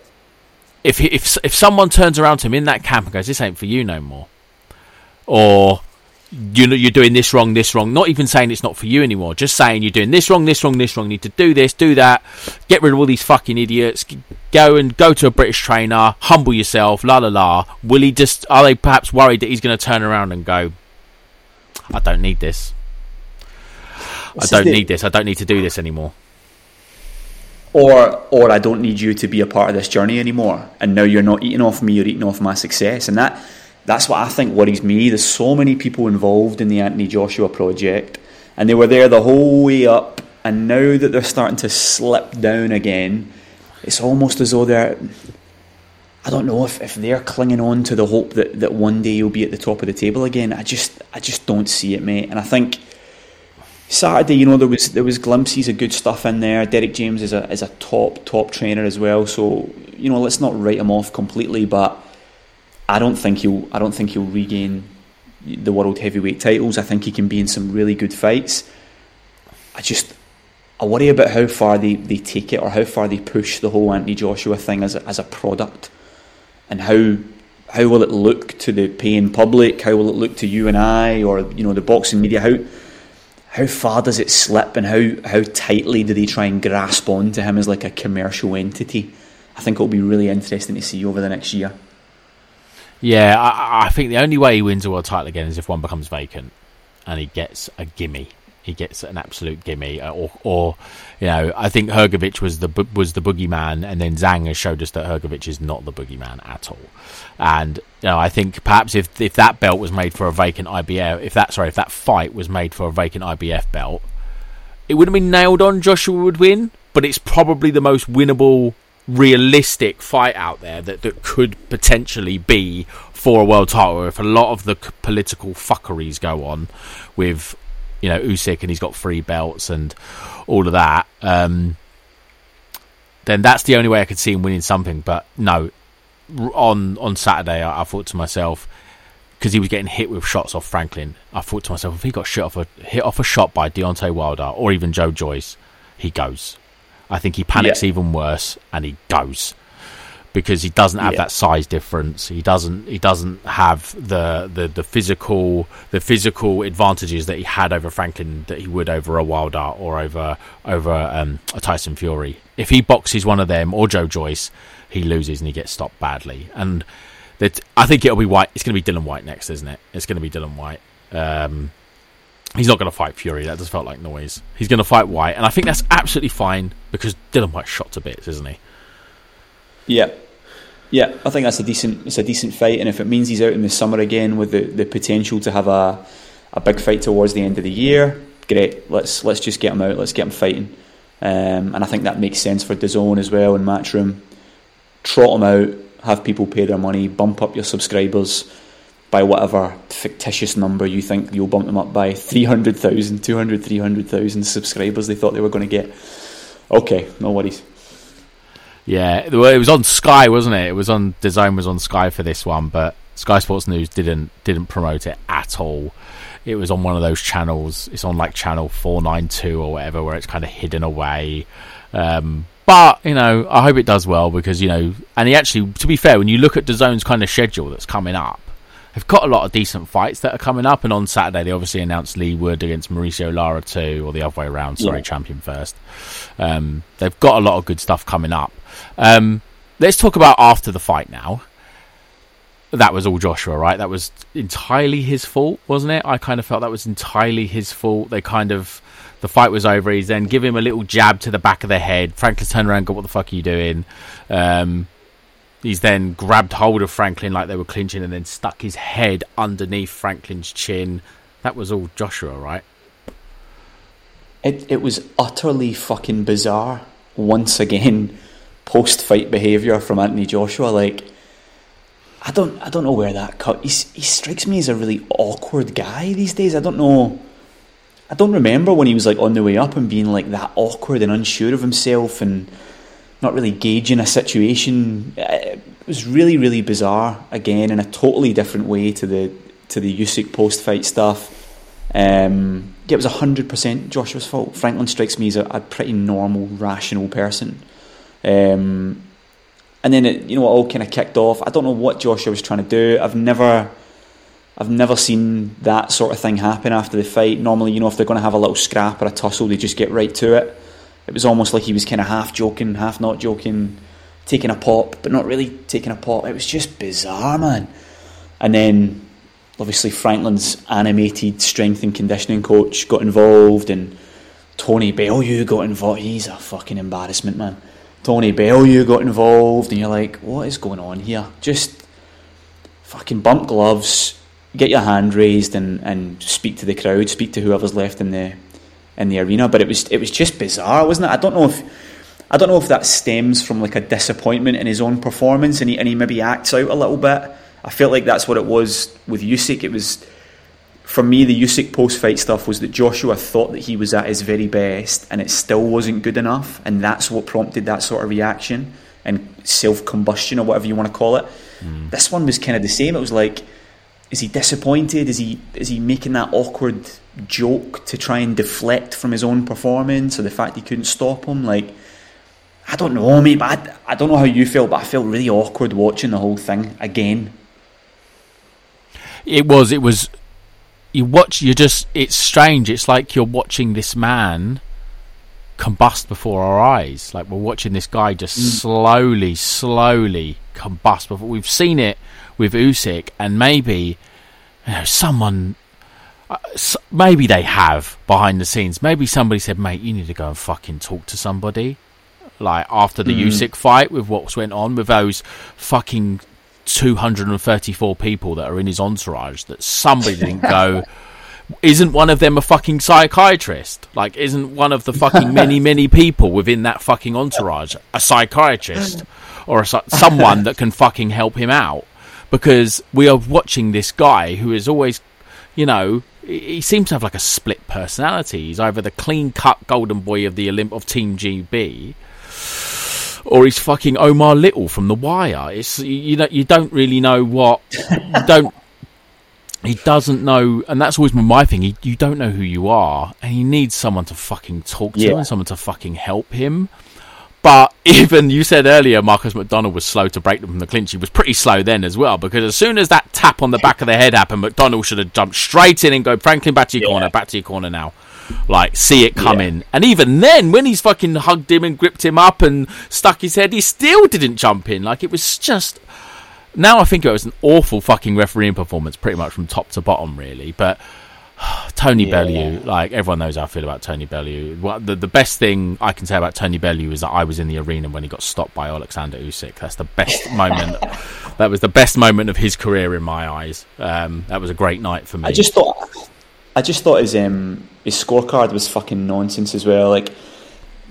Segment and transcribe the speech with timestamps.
[0.85, 3.41] if he, if if someone turns around to him in that camp and goes, "This
[3.41, 4.29] ain't for you no more,"
[5.27, 5.81] or
[6.31, 7.95] you know you're doing this wrong, this wrong.
[7.95, 9.35] Not even saying it's not for you anymore.
[9.35, 11.07] Just saying you're doing this wrong, this wrong, this wrong.
[11.07, 12.23] You need to do this, do that.
[12.69, 14.05] Get rid of all these fucking idiots.
[14.53, 16.17] Go and go to a British trainer.
[16.21, 17.03] Humble yourself.
[17.03, 17.65] La la la.
[17.83, 18.45] Will he just?
[18.51, 20.73] Are they perhaps worried that he's going to turn around and go?
[21.93, 22.75] I don't need this.
[24.39, 25.03] I don't need this.
[25.03, 26.13] I don't need to do this anymore
[27.75, 30.67] or or I don't need you to be a part of this journey anymore.
[30.81, 33.09] And now you're not eating off me, you're eating off my success.
[33.09, 33.39] And that
[33.85, 35.11] that's what I think worries me.
[35.11, 38.19] There's so many people involved in the Anthony Joshua project,
[38.57, 40.23] and they were there the whole way up.
[40.45, 43.33] And now that they're starting to slip down again,
[43.83, 44.97] it's almost as though they're
[46.27, 49.11] I don't know if, if they're clinging on to the hope that, that one day
[49.11, 50.53] you'll be at the top of the table again.
[50.53, 52.31] I just I just don't see it, mate.
[52.31, 52.79] And I think
[53.95, 56.67] Saturday, you know, there was there was glimpses of good stuff in there.
[56.67, 59.27] Derrick James is a is a top top trainer as well.
[59.27, 61.97] So you know, let's not write him off completely, but
[62.89, 64.85] I don't think he'll I don't think he'll regain
[65.47, 66.77] the world heavyweight titles.
[66.77, 68.69] I think he can be in some really good fights.
[69.77, 70.13] I just
[70.81, 73.71] I worry about how far they, they take it or how far they push the
[73.71, 75.91] whole Anthony Joshua thing as a, as a product,
[76.69, 77.17] and how
[77.69, 79.83] how will it look to the paying public?
[79.83, 82.41] How will it look to you and I, or you know, the boxing media?
[82.41, 82.57] How
[83.55, 87.41] how far does it slip and how, how tightly do they try and grasp onto
[87.41, 89.13] him as like a commercial entity?
[89.57, 91.73] I think it'll be really interesting to see over the next year.
[93.01, 95.69] Yeah, I, I think the only way he wins a world title again is if
[95.69, 96.51] one becomes vacant
[97.07, 98.29] and he gets a gimme
[98.65, 100.77] he gets an absolute gimme, uh, or, or
[101.21, 104.83] you know, I think Hrgovic was the was the boogeyman, and then Zhang has showed
[104.83, 106.79] us that Hrgovic is not the boogeyman at all.
[107.39, 110.67] And you know, I think perhaps if if that belt was made for a vacant
[110.67, 114.01] IBF, if that sorry, if that fight was made for a vacant IBF belt,
[114.89, 115.83] it would have been nailed on.
[115.83, 118.73] Joshua would win, but it's probably the most winnable,
[119.07, 124.23] realistic fight out there that that could potentially be for a world title if a
[124.23, 126.69] lot of the political fuckeries go on
[127.15, 127.57] with
[128.05, 129.95] you know Usyk and he's got three belts and
[130.47, 131.79] all of that, um,
[133.25, 135.01] then that's the only way I could see him winning something.
[135.01, 135.71] But no,
[136.53, 138.69] on on Saturday, I, I thought to myself
[139.39, 141.15] because he was getting hit with shots off Franklin.
[141.33, 143.71] I thought to myself, if he got shot off a hit off a shot by
[143.71, 145.57] Deontay Wilder or even Joe Joyce,
[145.97, 146.59] he goes.
[147.09, 147.89] I think he panics yeah.
[147.89, 149.55] even worse and he goes
[150.35, 151.19] because he doesn't have yeah.
[151.19, 152.29] that size difference.
[152.29, 157.73] He doesn't he doesn't have the, the, the physical the physical advantages that he had
[157.73, 162.37] over Franklin that he would over a Wilder or over over um, a Tyson Fury.
[162.59, 164.51] If he boxes one of them or Joe Joyce,
[164.91, 166.49] he loses and he gets stopped badly.
[166.55, 166.85] And
[167.39, 168.51] that I think it'll be Whyte.
[168.55, 169.79] It's going to be Dillian Whyte next, isn't it?
[169.93, 170.81] It's going to be Dillian Whyte.
[171.13, 171.71] Um,
[172.57, 173.45] he's not going to fight Fury.
[173.47, 174.43] That just felt like noise.
[174.57, 177.93] He's going to fight Whyte, and I think that's absolutely fine because Dillian Whyte shot
[177.93, 178.59] to bits, isn't he?
[179.87, 180.11] Yeah,
[180.95, 182.07] Yeah, I think that's a decent.
[182.07, 184.53] It's a decent fight, and if it means he's out in the summer again with
[184.53, 186.07] the, the potential to have a
[186.53, 188.89] a big fight towards the end of the year, great.
[188.89, 189.99] Let's let's just get him out.
[189.99, 190.73] Let's get him fighting,
[191.21, 194.21] um, and I think that makes sense for DAZN as well and Matchroom.
[195.03, 198.49] Trot him out, have people pay their money, bump up your subscribers
[199.11, 205.09] by whatever fictitious number you think you'll bump them up by 300,000, 200, 300,000 subscribers
[205.09, 205.93] they thought they were going to get.
[206.71, 207.65] Okay, no worries.
[208.87, 210.69] Yeah, well, it was on Sky, wasn't it?
[210.69, 214.31] It was on DAZN was on Sky for this one, but Sky Sports News didn't
[214.45, 215.95] didn't promote it at all.
[216.45, 217.89] It was on one of those channels.
[217.93, 221.47] It's on like channel four nine two or whatever, where it's kind of hidden away.
[221.95, 225.73] Um, but you know, I hope it does well because you know, and he actually,
[225.75, 228.41] to be fair, when you look at DAZN's kind of schedule that's coming up,
[228.95, 230.85] they've got a lot of decent fights that are coming up.
[230.85, 234.39] And on Saturday, they obviously announced Leigh Wood against Mauricio Lara too, or the other
[234.39, 234.79] way around.
[234.79, 235.03] Sorry, Yeah.
[235.05, 235.75] champion first.
[236.39, 238.53] Um, they've got a lot of good stuff coming up.
[238.99, 239.43] Um,
[239.79, 241.43] let's talk about after the fight now.
[242.71, 243.77] That was all Joshua, right?
[243.77, 246.03] That was entirely his fault, wasn't it?
[246.05, 248.11] I kind of felt that was entirely his fault.
[248.11, 248.83] They kind of
[249.21, 249.91] the fight was over.
[249.91, 252.15] He's then give him a little jab to the back of the head.
[252.15, 253.85] Franklin turned around, got what the fuck are you doing?
[254.29, 254.87] Um,
[255.63, 259.25] he's then grabbed hold of Franklin like they were clinching, and then stuck his head
[259.39, 261.01] underneath Franklin's chin.
[261.43, 262.65] That was all Joshua, right?
[264.43, 266.83] It it was utterly fucking bizarre.
[267.17, 268.19] Once again,
[268.65, 270.67] post fight behaviour from Anthony Joshua.
[270.69, 271.05] Like,
[272.23, 273.63] I don't I don't know where that cut.
[273.63, 276.55] He strikes me as a really awkward guy these days.
[276.55, 277.21] I don't know.
[278.11, 280.53] I don't remember when he was like on the way up and being like that
[280.57, 282.51] awkward and unsure of himself and
[283.21, 285.15] not really gauging a situation.
[285.17, 287.25] It was really really bizarre.
[287.31, 289.33] Again, in a totally different way to the
[289.69, 291.41] to the Usyk post fight stuff.
[291.95, 294.57] Um, yeah, it was hundred percent Joshua's fault.
[294.57, 297.61] Franklin strikes me as a, a pretty normal, rational person.
[298.25, 299.03] Um,
[299.83, 301.43] and then it, you know, it all kind of kicked off.
[301.47, 302.99] I don't know what Joshua was trying to do.
[303.01, 303.71] I've never,
[304.57, 307.39] I've never seen that sort of thing happen after the fight.
[307.39, 309.59] Normally, you know, if they're going to have a little scrap or a tussle, they
[309.59, 310.61] just get right to it.
[311.07, 313.77] It was almost like he was kind of half joking, half not joking,
[314.25, 316.25] taking a pop, but not really taking a pop.
[316.25, 317.69] It was just bizarre, man.
[318.41, 319.07] And then,
[319.61, 323.99] obviously, Franklin's animated strength and conditioning coach got involved, and
[324.57, 326.01] Tony Bellew got involved.
[326.01, 327.61] He's a fucking embarrassment, man.
[328.05, 331.27] Tony Bellew got involved, and you're like, what is going on here?
[331.41, 331.83] Just
[332.83, 334.21] fucking bump gloves,
[334.55, 338.11] get your hand raised, and, and speak to the crowd, speak to whoever's left in
[338.11, 338.35] the
[338.97, 339.49] in the arena.
[339.49, 341.15] But it was it was just bizarre, wasn't it?
[341.15, 341.63] I don't know if
[342.31, 345.71] I don't know if that stems from like a disappointment in his own performance, and
[345.71, 347.31] he and he maybe acts out a little bit.
[347.65, 349.65] I felt like that's what it was with Usyk.
[349.65, 350.05] It was
[350.95, 354.07] for me, the Usyk post fight stuff was that Joshua thought that he was at
[354.07, 358.05] his very best and it still wasn't good enough, and that's what prompted that sort
[358.05, 358.73] of reaction
[359.05, 361.25] and self combustion or whatever you want to call it.
[361.59, 361.89] Hmm.
[361.89, 362.95] This one was kind of the same.
[362.95, 363.43] It was like,
[364.13, 365.09] is he disappointed?
[365.09, 366.89] Is he is he making that awkward
[367.27, 371.25] joke to try and deflect from his own performance or the fact he couldn't stop
[371.25, 371.43] him?
[371.45, 371.75] Like,
[372.69, 373.41] I don't know, mate.
[373.41, 376.19] But I, I don't know how you feel, but I felt really awkward watching the
[376.19, 377.33] whole thing again.
[379.27, 379.73] It was.
[379.73, 380.09] It was.
[380.95, 381.43] You watch.
[381.43, 381.89] You just.
[381.93, 382.71] It's strange.
[382.71, 384.61] It's like you're watching this man
[385.59, 387.13] combust before our eyes.
[387.13, 391.09] Like we're watching this guy just slowly, slowly combust.
[391.09, 391.99] Before we've seen it
[392.39, 393.99] with Usyk, and maybe
[394.67, 395.57] you know someone.
[396.31, 396.39] uh,
[396.93, 398.81] Maybe they have behind the scenes.
[398.81, 401.77] Maybe somebody said, "Mate, you need to go and fucking talk to somebody."
[402.39, 405.23] Like after the Usyk fight, with what went on with those
[405.57, 406.21] fucking
[406.65, 410.83] 234 people that are in his entourage that somebody didn't go
[411.63, 413.89] isn't one of them a fucking psychiatrist?
[413.95, 419.05] Like isn't one of the fucking many many people within that fucking entourage a psychiatrist
[419.47, 421.87] or a, someone that can fucking help him out?
[422.31, 425.01] Because we are watching this guy who is always
[425.55, 428.47] you know he seems to have like a split personality.
[428.47, 431.95] He's either the clean cut golden boy of the Olymp of team gb
[433.25, 435.53] or he's fucking Omar Little from The Wire.
[435.53, 437.61] It's you know you don't really know what
[438.27, 438.55] don't.
[439.63, 441.63] He doesn't know, and that's always been my thing.
[441.63, 445.01] He, you don't know who you are, and he needs someone to fucking talk to
[445.01, 445.17] Yeah.
[445.17, 446.69] and someone to fucking help him.
[447.41, 450.91] But even you said earlier, Marcus McDonnell was slow to break them from the clinch.
[450.91, 453.59] He was pretty slow then as well, because as soon as that tap on the
[453.59, 456.69] back of the head happened, McDonnell should have jumped straight in and go, Franklin, back
[456.69, 456.93] to your Yeah.
[456.93, 457.95] corner, back to your corner now.
[458.49, 459.65] Like, see it coming.
[459.73, 463.35] And even then, when he's fucking hugged him and gripped him up and stuck his
[463.35, 464.83] head, he still didn't jump in.
[464.83, 465.81] Like, it was just.
[466.57, 469.81] Now I think it was an awful fucking refereeing performance, pretty much from top to
[469.81, 470.53] bottom, really.
[470.53, 470.79] But
[471.75, 472.11] Tony Yeah.
[472.13, 474.55] Bellew, like everyone knows how I feel about Tony Bellew.
[474.61, 477.41] What the, the best thing I can say about Tony Bellew is that I was
[477.41, 479.57] in the arena when he got stopped by Alexander Usyk.
[479.57, 480.77] That's the best moment.
[481.39, 483.67] That was the best moment of his career in my eyes.
[483.81, 485.25] Um, that was a great night for me.
[485.29, 485.77] I just thought,
[486.55, 489.91] I just thought his um, his scorecard was fucking nonsense as well.
[489.91, 490.13] Like,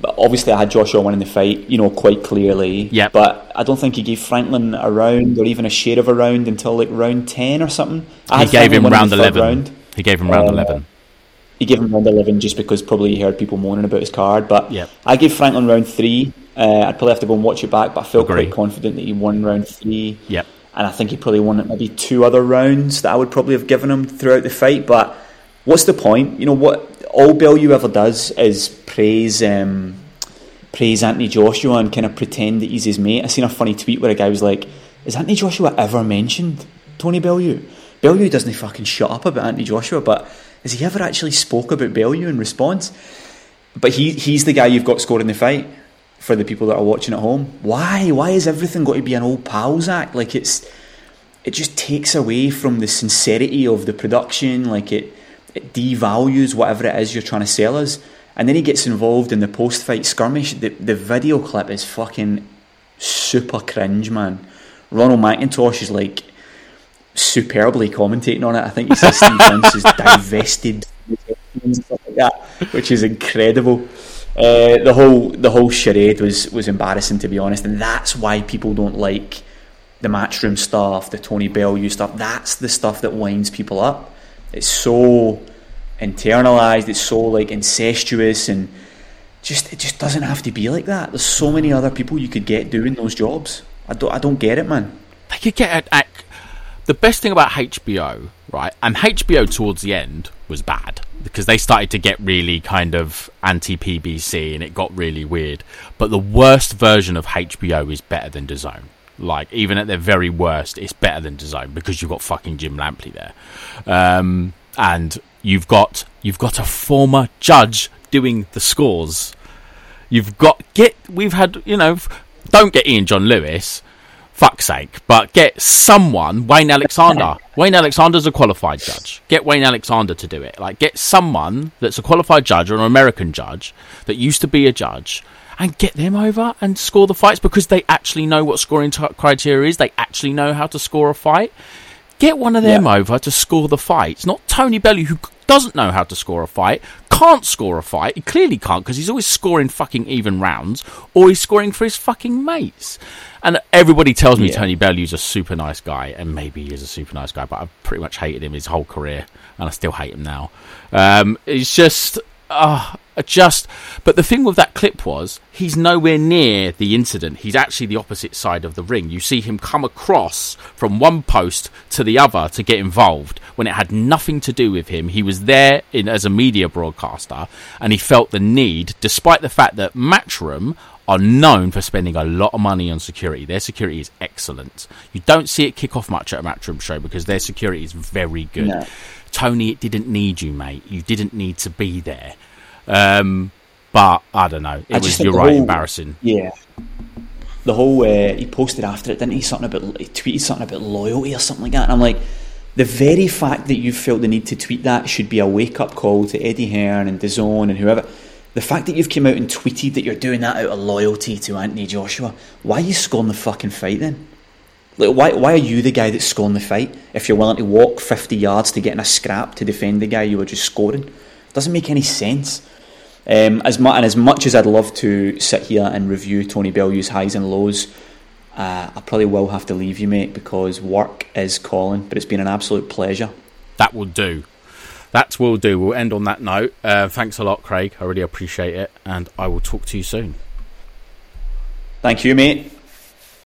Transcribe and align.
obviously 0.03 0.51
I 0.53 0.59
had 0.59 0.71
Joshua 0.71 1.01
winning 1.01 1.19
the 1.19 1.25
fight, 1.25 1.69
you 1.69 1.77
know, 1.77 1.89
quite 1.89 2.23
clearly. 2.23 2.83
Yep. 2.91 3.11
But 3.13 3.51
I 3.55 3.63
don't 3.63 3.79
think 3.79 3.95
he 3.95 4.01
gave 4.03 4.19
Franklin 4.19 4.73
a 4.75 4.89
round 4.91 5.37
or 5.37 5.45
even 5.45 5.65
a 5.65 5.69
share 5.69 5.99
of 5.99 6.07
a 6.07 6.13
round 6.13 6.47
until 6.47 6.77
like 6.77 6.89
round 6.91 7.27
ten 7.27 7.61
or 7.61 7.69
something. 7.69 8.05
I 8.29 8.45
he 8.45 8.51
gave 8.51 8.69
Franklin 8.71 8.85
him 8.85 8.91
round 8.93 9.13
eleven. 9.13 9.41
Round. 9.41 9.71
He 9.95 10.03
gave 10.03 10.19
him 10.21 10.29
round 10.29 10.49
Uh, 10.49 10.53
eleven. 10.53 10.85
He 11.59 11.65
gave 11.65 11.79
him 11.79 11.93
round 11.93 12.07
eleven 12.07 12.39
just 12.39 12.57
because 12.57 12.81
probably 12.81 13.15
he 13.15 13.21
heard 13.21 13.37
people 13.37 13.57
moaning 13.57 13.85
about 13.85 14.01
his 14.01 14.09
card. 14.09 14.47
But 14.47 14.71
Yep. 14.71 14.89
I 15.05 15.15
gave 15.15 15.33
Franklin 15.33 15.67
round 15.67 15.87
three. 15.87 16.33
Uh, 16.57 16.81
I'd 16.81 16.97
probably 16.97 17.09
have 17.11 17.19
to 17.21 17.25
go 17.25 17.33
and 17.35 17.43
watch 17.43 17.63
it 17.63 17.71
back, 17.71 17.95
but 17.95 18.01
I 18.01 18.03
felt 18.03 18.29
Agree. 18.29 18.45
quite 18.45 18.53
confident 18.55 18.95
that 18.95 19.01
he 19.05 19.13
won 19.13 19.43
round 19.43 19.67
three. 19.67 20.17
Yep. 20.27 20.45
and 20.75 20.87
I 20.87 20.91
think 20.91 21.11
he 21.11 21.17
probably 21.17 21.39
won 21.39 21.65
maybe 21.67 21.87
two 21.89 22.25
other 22.25 22.41
rounds 22.41 23.03
that 23.03 23.11
I 23.13 23.15
would 23.15 23.29
probably 23.31 23.53
have 23.53 23.67
given 23.67 23.89
him 23.91 24.05
throughout 24.05 24.41
the 24.43 24.49
fight. 24.49 24.85
But 24.87 25.15
what's 25.65 25.85
the 25.85 25.93
point? 25.93 26.39
You 26.39 26.45
know 26.45 26.53
what? 26.53 27.05
All 27.11 27.33
Bellew 27.33 27.71
ever 27.71 27.87
does 27.87 28.31
is 28.31 28.69
praise 28.69 29.43
um, 29.43 29.95
praise 30.71 31.03
Anthony 31.03 31.27
Joshua 31.27 31.77
and 31.77 31.93
kind 31.93 32.05
of 32.05 32.15
pretend 32.15 32.61
that 32.61 32.69
he's 32.69 32.85
his 32.85 32.97
mate. 32.97 33.23
I 33.23 33.27
seen 33.27 33.43
a 33.43 33.49
funny 33.49 33.75
tweet 33.75 34.01
where 34.01 34.11
a 34.11 34.15
guy 34.15 34.29
was 34.29 34.41
like, 34.41 34.65
"Is 35.05 35.15
Anthony 35.15 35.35
Joshua 35.35 35.73
ever 35.77 36.03
mentioned 36.03 36.65
Tony 36.97 37.19
Bellew?" 37.19 37.61
Bellew 38.01 38.29
doesn't 38.29 38.53
fucking 38.53 38.85
shut 38.85 39.11
up 39.11 39.25
about 39.25 39.45
Anthony 39.45 39.63
Joshua, 39.63 40.01
but 40.01 40.27
has 40.63 40.73
he 40.73 40.83
ever 40.83 41.01
actually 41.01 41.31
spoke 41.31 41.71
about 41.71 41.93
Bellew 41.93 42.27
in 42.27 42.37
response? 42.37 42.91
But 43.79 43.91
he 43.91 44.11
he's 44.11 44.45
the 44.45 44.53
guy 44.53 44.65
you've 44.67 44.85
got 44.85 45.01
scoring 45.01 45.27
the 45.27 45.33
fight 45.33 45.67
for 46.19 46.35
the 46.35 46.45
people 46.45 46.67
that 46.67 46.77
are 46.77 46.83
watching 46.83 47.13
at 47.13 47.19
home. 47.19 47.45
Why? 47.61 48.11
Why 48.11 48.31
is 48.31 48.47
everything 48.47 48.83
got 48.83 48.95
to 48.95 49.01
be 49.01 49.13
an 49.13 49.23
old 49.23 49.45
pals 49.45 49.87
act? 49.87 50.15
Like 50.15 50.35
it's 50.35 50.67
it 51.43 51.51
just 51.51 51.77
takes 51.77 52.15
away 52.15 52.49
from 52.49 52.79
the 52.79 52.87
sincerity 52.87 53.67
of 53.67 53.85
the 53.85 53.93
production. 53.93 54.65
Like 54.65 54.91
it 54.91 55.13
it 55.53 55.73
devalues 55.73 56.55
whatever 56.55 56.85
it 56.85 56.95
is 56.95 57.13
you're 57.13 57.23
trying 57.23 57.41
to 57.41 57.47
sell 57.47 57.77
us. 57.77 57.99
And 58.35 58.47
then 58.47 58.55
he 58.55 58.61
gets 58.61 58.87
involved 58.87 59.31
in 59.31 59.39
the 59.39 59.47
post 59.47 59.83
fight 59.83 60.05
skirmish. 60.05 60.53
The 60.53 60.69
the 60.69 60.95
video 60.95 61.39
clip 61.39 61.69
is 61.69 61.83
fucking 61.83 62.47
super 62.97 63.59
cringe, 63.59 64.09
man. 64.09 64.45
Ronald 64.89 65.19
McIntosh 65.19 65.81
is 65.81 65.91
like 65.91 66.23
superbly 67.15 67.89
commentating 67.89 68.45
on 68.47 68.55
it. 68.55 68.61
I 68.61 68.69
think 68.69 68.89
he 68.89 68.95
says 68.95 69.17
Steve 69.17 69.37
Vince 69.37 69.75
is 69.75 69.83
divested 69.97 70.85
and 71.63 71.75
stuff 71.75 71.99
like 72.07 72.15
that, 72.15 72.41
which 72.71 72.91
is 72.91 73.03
incredible. 73.03 73.87
Uh, 74.35 74.77
the 74.83 74.93
whole 74.95 75.29
the 75.29 75.51
whole 75.51 75.69
charade 75.69 76.19
was 76.19 76.49
was 76.51 76.67
embarrassing 76.67 77.19
to 77.19 77.27
be 77.27 77.37
honest, 77.37 77.65
and 77.65 77.79
that's 77.79 78.15
why 78.15 78.41
people 78.41 78.73
don't 78.73 78.97
like 78.97 79.43
the 80.01 80.07
matchroom 80.09 80.57
stuff, 80.57 81.11
the 81.11 81.19
Tony 81.19 81.47
Bellew 81.47 81.87
stuff. 81.89 82.17
That's 82.17 82.55
the 82.55 82.69
stuff 82.69 83.01
that 83.01 83.13
winds 83.13 83.49
people 83.49 83.79
up. 83.79 84.12
It's 84.53 84.67
so 84.67 85.41
internalized. 85.99 86.87
It's 86.89 87.01
so 87.01 87.19
like 87.19 87.51
incestuous 87.51 88.49
and 88.49 88.69
just 89.41 89.73
it 89.73 89.79
just 89.79 89.99
doesn't 89.99 90.23
have 90.23 90.41
to 90.43 90.51
be 90.51 90.69
like 90.69 90.85
that. 90.85 91.11
There's 91.11 91.25
so 91.25 91.51
many 91.51 91.73
other 91.73 91.91
people 91.91 92.17
you 92.17 92.27
could 92.29 92.45
get 92.45 92.69
doing 92.69 92.93
those 92.93 93.15
jobs. 93.15 93.63
I 93.87 93.93
don't 93.93 94.13
I 94.13 94.19
don't 94.19 94.39
get 94.39 94.57
it, 94.57 94.67
man. 94.67 94.97
they 95.29 95.37
could 95.37 95.55
get 95.55 95.89
the 96.85 96.93
best 96.93 97.21
thing 97.21 97.31
about 97.31 97.51
HBO, 97.51 98.29
right? 98.51 98.73
And 98.81 98.95
HBO 98.95 99.49
towards 99.49 99.81
the 99.81 99.93
end 99.93 100.29
was 100.47 100.61
bad 100.61 101.01
because 101.23 101.45
they 101.45 101.57
started 101.57 101.89
to 101.91 101.97
get 101.97 102.19
really 102.19 102.59
kind 102.59 102.93
of 102.93 103.29
anti 103.41 103.77
PBC 103.77 104.53
and 104.53 104.63
it 104.63 104.73
got 104.73 104.95
really 104.95 105.23
weird. 105.23 105.63
But 105.97 106.11
the 106.11 106.19
worst 106.19 106.73
version 106.73 107.15
of 107.15 107.27
HBO 107.27 107.91
is 107.91 108.01
better 108.01 108.29
than 108.29 108.47
DAZN. 108.47 108.83
Like 109.19 109.51
even 109.53 109.77
at 109.77 109.87
their 109.87 109.97
very 109.97 110.29
worst, 110.29 110.77
it's 110.77 110.93
better 110.93 111.21
than 111.21 111.37
DAZN 111.37 111.73
because 111.73 112.01
you've 112.01 112.09
got 112.09 112.21
fucking 112.21 112.57
Jim 112.57 112.77
Lampley 112.77 113.13
there, 113.13 113.33
um, 113.85 114.53
and 114.77 115.19
you've 115.41 115.67
got 115.67 116.05
you've 116.21 116.39
got 116.39 116.57
a 116.59 116.63
former 116.63 117.29
judge 117.39 117.91
doing 118.09 118.47
the 118.53 118.59
scores. 118.59 119.33
You've 120.09 120.37
got 120.37 120.63
get. 120.73 120.95
We've 121.09 121.33
had 121.33 121.61
you 121.65 121.77
know. 121.77 121.97
Don't 122.49 122.73
get 122.73 122.85
Ian 122.85 123.05
John 123.05 123.25
Lewis 123.25 123.81
fuck's 124.33 124.65
sake, 124.65 124.99
but 125.07 125.31
get 125.31 125.61
someone, 125.61 126.47
Wayne 126.47 126.69
Alexander. 126.71 127.37
Wayne 127.55 127.75
Alexander's 127.75 128.27
a 128.27 128.31
qualified 128.31 128.79
judge. 128.79 129.21
Get 129.27 129.45
Wayne 129.45 129.63
Alexander 129.63 130.13
to 130.15 130.27
do 130.27 130.41
it. 130.41 130.59
Like, 130.59 130.79
get 130.79 130.97
someone 130.97 131.71
that's 131.79 131.97
a 131.97 132.01
qualified 132.01 132.45
judge 132.45 132.69
or 132.71 132.75
an 132.75 132.81
American 132.81 133.31
judge 133.31 133.73
that 134.05 134.15
used 134.15 134.41
to 134.41 134.47
be 134.47 134.67
a 134.67 134.73
judge 134.73 135.23
and 135.59 135.77
get 135.77 135.93
them 135.93 136.15
over 136.15 136.53
and 136.61 136.77
score 136.77 137.07
the 137.07 137.13
fights 137.13 137.39
because 137.39 137.67
they 137.67 137.83
actually 137.87 138.25
know 138.25 138.43
what 138.43 138.59
scoring 138.59 138.91
t- 138.91 139.07
criteria 139.17 139.69
is. 139.69 139.77
They 139.77 139.91
actually 139.97 140.33
know 140.33 140.53
how 140.53 140.67
to 140.67 140.79
score 140.79 141.09
a 141.09 141.15
fight. 141.15 141.51
Get 142.19 142.37
one 142.37 142.55
of 142.55 142.63
them 142.63 142.85
Yeah. 142.85 142.95
over 142.95 143.19
to 143.19 143.31
score 143.31 143.67
the 143.67 143.77
fights, 143.77 144.25
not 144.25 144.45
Tony 144.47 144.77
Bellew, 144.77 145.03
who 145.05 145.19
doesn't 145.47 145.75
know 145.75 145.91
how 145.91 146.03
to 146.03 146.15
score 146.15 146.41
a 146.41 146.47
fight, 146.47 146.81
can't 147.11 147.45
score 147.45 147.77
a 147.77 147.83
fight. 147.83 148.15
He 148.15 148.21
clearly 148.21 148.57
can't 148.57 148.83
because 148.83 148.97
he's 148.97 149.09
always 149.09 149.25
scoring 149.25 149.67
fucking 149.69 150.07
even 150.07 150.39
rounds, 150.39 150.83
or 151.13 151.27
he's 151.29 151.39
scoring 151.41 151.71
for 151.73 151.83
his 151.83 151.97
fucking 151.97 152.43
mates. 152.45 152.97
And 153.43 153.59
everybody 153.73 154.13
tells 154.13 154.39
me 154.39 154.47
Yeah. 154.47 154.55
Tony 154.55 154.75
Bellew's 154.75 155.11
a 155.11 155.17
super 155.17 155.55
nice 155.55 155.81
guy, 155.81 156.15
and 156.17 156.33
maybe 156.33 156.63
he 156.63 156.73
is 156.73 156.81
a 156.81 156.87
super 156.87 157.13
nice 157.13 157.31
guy, 157.33 157.43
but 157.45 157.59
I've 157.61 157.83
pretty 157.83 158.01
much 158.01 158.17
hated 158.17 158.41
him 158.41 158.53
his 158.53 158.67
whole 158.67 158.85
career, 158.85 159.25
and 159.59 159.67
I 159.67 159.71
still 159.71 159.91
hate 159.91 160.13
him 160.13 160.23
now. 160.23 160.49
Um, 160.93 161.37
it's 161.45 161.75
just, 161.75 162.19
uh, 162.53 162.95
just. 163.25 163.67
But 164.03 164.15
the 164.15 164.23
thing 164.23 164.43
with 164.43 164.55
that 164.55 164.73
clip 164.73 165.05
was 165.05 165.39
he's 165.51 165.77
nowhere 165.77 166.17
near 166.17 166.71
the 166.71 166.95
incident. 166.95 167.39
He's 167.39 167.55
actually 167.55 167.87
the 167.87 167.97
opposite 167.97 168.35
side 168.35 168.65
of 168.65 168.75
the 168.75 168.83
ring. 168.83 169.09
You 169.09 169.19
see 169.19 169.41
him 169.41 169.59
come 169.59 169.83
across 169.83 170.55
from 170.75 170.99
one 170.99 171.23
post 171.23 171.69
to 171.91 172.03
the 172.03 172.17
other 172.17 172.49
to 172.49 172.63
get 172.63 172.79
involved 172.79 173.39
when 173.55 173.67
it 173.67 173.73
had 173.73 173.91
nothing 173.91 174.39
to 174.41 174.53
do 174.53 174.71
with 174.71 174.87
him. 174.87 175.09
He 175.09 175.23
was 175.23 175.45
there 175.45 175.83
in, 175.91 176.09
as 176.09 176.25
a 176.25 176.29
media 176.29 176.67
broadcaster, 176.67 177.47
and 177.79 177.93
he 177.93 177.99
felt 177.99 178.31
the 178.31 178.39
need, 178.39 178.95
despite 178.99 179.41
the 179.41 179.49
fact 179.49 179.75
that 179.75 179.93
Matchroom 179.93 180.75
are 181.07 181.17
known 181.17 181.69
for 181.69 181.81
spending 181.81 182.15
a 182.15 182.23
lot 182.23 182.53
of 182.53 182.61
money 182.61 182.89
on 182.89 182.99
security. 182.99 183.45
Their 183.45 183.59
security 183.59 183.99
is 183.99 184.11
excellent. 184.21 184.87
You 185.11 185.21
don't 185.25 185.49
see 185.49 185.65
it 185.65 185.75
kick 185.75 185.97
off 185.97 186.09
much 186.09 186.31
at 186.31 186.39
a 186.39 186.43
Matchroom 186.43 186.79
show 186.79 186.99
because 186.99 187.25
their 187.25 187.39
security 187.39 187.83
is 187.83 187.91
very 187.91 188.45
good. 188.45 188.67
No. 188.67 188.85
Tony, 189.33 189.71
it 189.71 189.79
didn't 189.81 190.07
need 190.07 190.41
you, 190.41 190.53
mate. 190.53 190.83
You 190.87 191.01
didn't 191.01 191.33
need 191.33 191.57
to 191.57 191.69
be 191.69 191.99
there. 191.99 192.35
Um, 192.87 193.51
but 193.91 194.21
I 194.33 194.47
don't 194.47 194.63
know. 194.63 194.83
It 194.87 194.95
I 194.95 194.99
was 194.99 195.19
you're 195.19 195.33
right, 195.33 195.49
whole- 195.51 195.61
embarrassing. 195.61 196.15
Yeah. 196.21 196.51
The 197.65 197.73
whole 197.73 198.03
uh, 198.03 198.33
he 198.35 198.45
posted 198.45 198.83
after 198.85 199.11
it, 199.11 199.19
didn't 199.19 199.33
he? 199.33 199.41
Something 199.41 199.65
about 199.65 199.97
he 199.99 200.05
tweeted 200.07 200.41
something 200.41 200.67
about 200.67 200.81
loyalty 200.81 201.33
or 201.35 201.39
something 201.39 201.63
like 201.63 201.71
that. 201.73 201.83
And 201.83 201.91
I'm 201.93 201.99
like, 202.01 202.17
the 202.75 202.83
very 202.85 203.27
fact 203.27 203.67
that 203.67 203.77
you 203.77 203.93
felt 203.93 204.21
the 204.21 204.27
need 204.27 204.45
to 204.47 204.55
tweet 204.55 204.83
that 204.83 205.07
should 205.09 205.29
be 205.29 205.39
a 205.39 205.47
wake 205.47 205.79
up 205.79 205.95
call 205.95 206.25
to 206.27 206.39
Eddie 206.41 206.69
Hearn 206.69 207.07
and 207.07 207.19
DAZN 207.19 207.69
and 207.69 207.77
whoever. 207.77 208.05
The 208.53 208.61
fact 208.61 208.85
that 208.87 208.95
you've 208.95 209.09
come 209.09 209.25
out 209.25 209.35
and 209.37 209.47
tweeted 209.49 209.93
that 209.95 210.03
you're 210.03 210.13
doing 210.15 210.41
that 210.41 210.57
out 210.57 210.71
of 210.71 210.79
loyalty 210.79 211.37
to 211.39 211.57
Anthony 211.57 211.87
Joshua, 211.87 212.33
why 212.63 212.77
are 212.77 212.81
you 212.81 212.93
scoring 212.93 213.27
the 213.27 213.33
fucking 213.33 213.71
fight 213.71 213.99
then? 213.99 214.27
Like, 214.97 215.15
why, 215.15 215.33
why 215.33 215.53
are 215.53 215.57
you 215.57 215.81
the 215.81 215.91
guy 215.91 216.11
that's 216.11 216.25
scoring 216.25 216.53
the 216.53 216.59
fight 216.59 216.95
if 217.13 217.27
you're 217.27 217.37
willing 217.37 217.57
to 217.57 217.65
walk 217.65 217.99
50 217.99 218.35
yards 218.35 218.71
to 218.73 218.81
get 218.81 218.93
in 218.93 218.99
a 218.99 219.05
scrap 219.05 219.55
to 219.55 219.65
defend 219.65 220.01
the 220.01 220.07
guy 220.07 220.23
you 220.23 220.37
were 220.37 220.45
just 220.45 220.63
scoring? 220.63 221.11
Doesn't 221.53 221.73
make 221.73 221.89
any 221.89 222.01
sense. 222.01 222.67
Um, 223.25 223.61
as 223.61 223.79
mu- 223.79 223.91
and 223.91 224.05
as 224.05 224.15
much 224.15 224.45
as 224.45 224.53
I'd 224.53 224.65
love 224.65 224.93
to 224.95 225.39
sit 225.39 225.63
here 225.63 225.89
and 225.91 226.09
review 226.09 226.43
Tony 226.43 226.71
Bellew's 226.71 227.09
highs 227.09 227.35
and 227.35 227.49
lows, 227.49 227.87
uh, 228.55 228.91
I 228.95 229.01
probably 229.01 229.25
will 229.25 229.47
have 229.47 229.65
to 229.67 229.73
leave 229.73 229.97
you, 229.99 230.07
mate, 230.07 230.33
because 230.33 230.81
work 230.81 231.27
is 231.35 231.57
calling. 231.57 232.07
But 232.07 232.17
it's 232.17 232.25
been 232.25 232.41
an 232.41 232.47
absolute 232.47 232.89
pleasure. 232.89 233.29
That 233.77 233.93
will 233.93 234.05
do. 234.05 234.43
That 235.11 235.39
will 235.39 235.57
do. 235.57 235.79
We'll 235.79 235.93
end 235.93 236.11
on 236.11 236.23
that 236.25 236.41
note. 236.41 236.73
Uh, 236.83 237.07
thanks 237.07 237.37
a 237.37 237.43
lot, 237.43 237.63
Craig. 237.63 237.95
I 237.99 238.03
really 238.03 238.21
appreciate 238.21 238.73
it, 238.75 238.91
and 239.05 239.29
I 239.39 239.47
will 239.47 239.61
talk 239.61 239.85
to 239.87 239.97
you 239.97 240.03
soon. 240.03 240.35
Thank 242.01 242.25
you, 242.25 242.35
mate. 242.35 242.71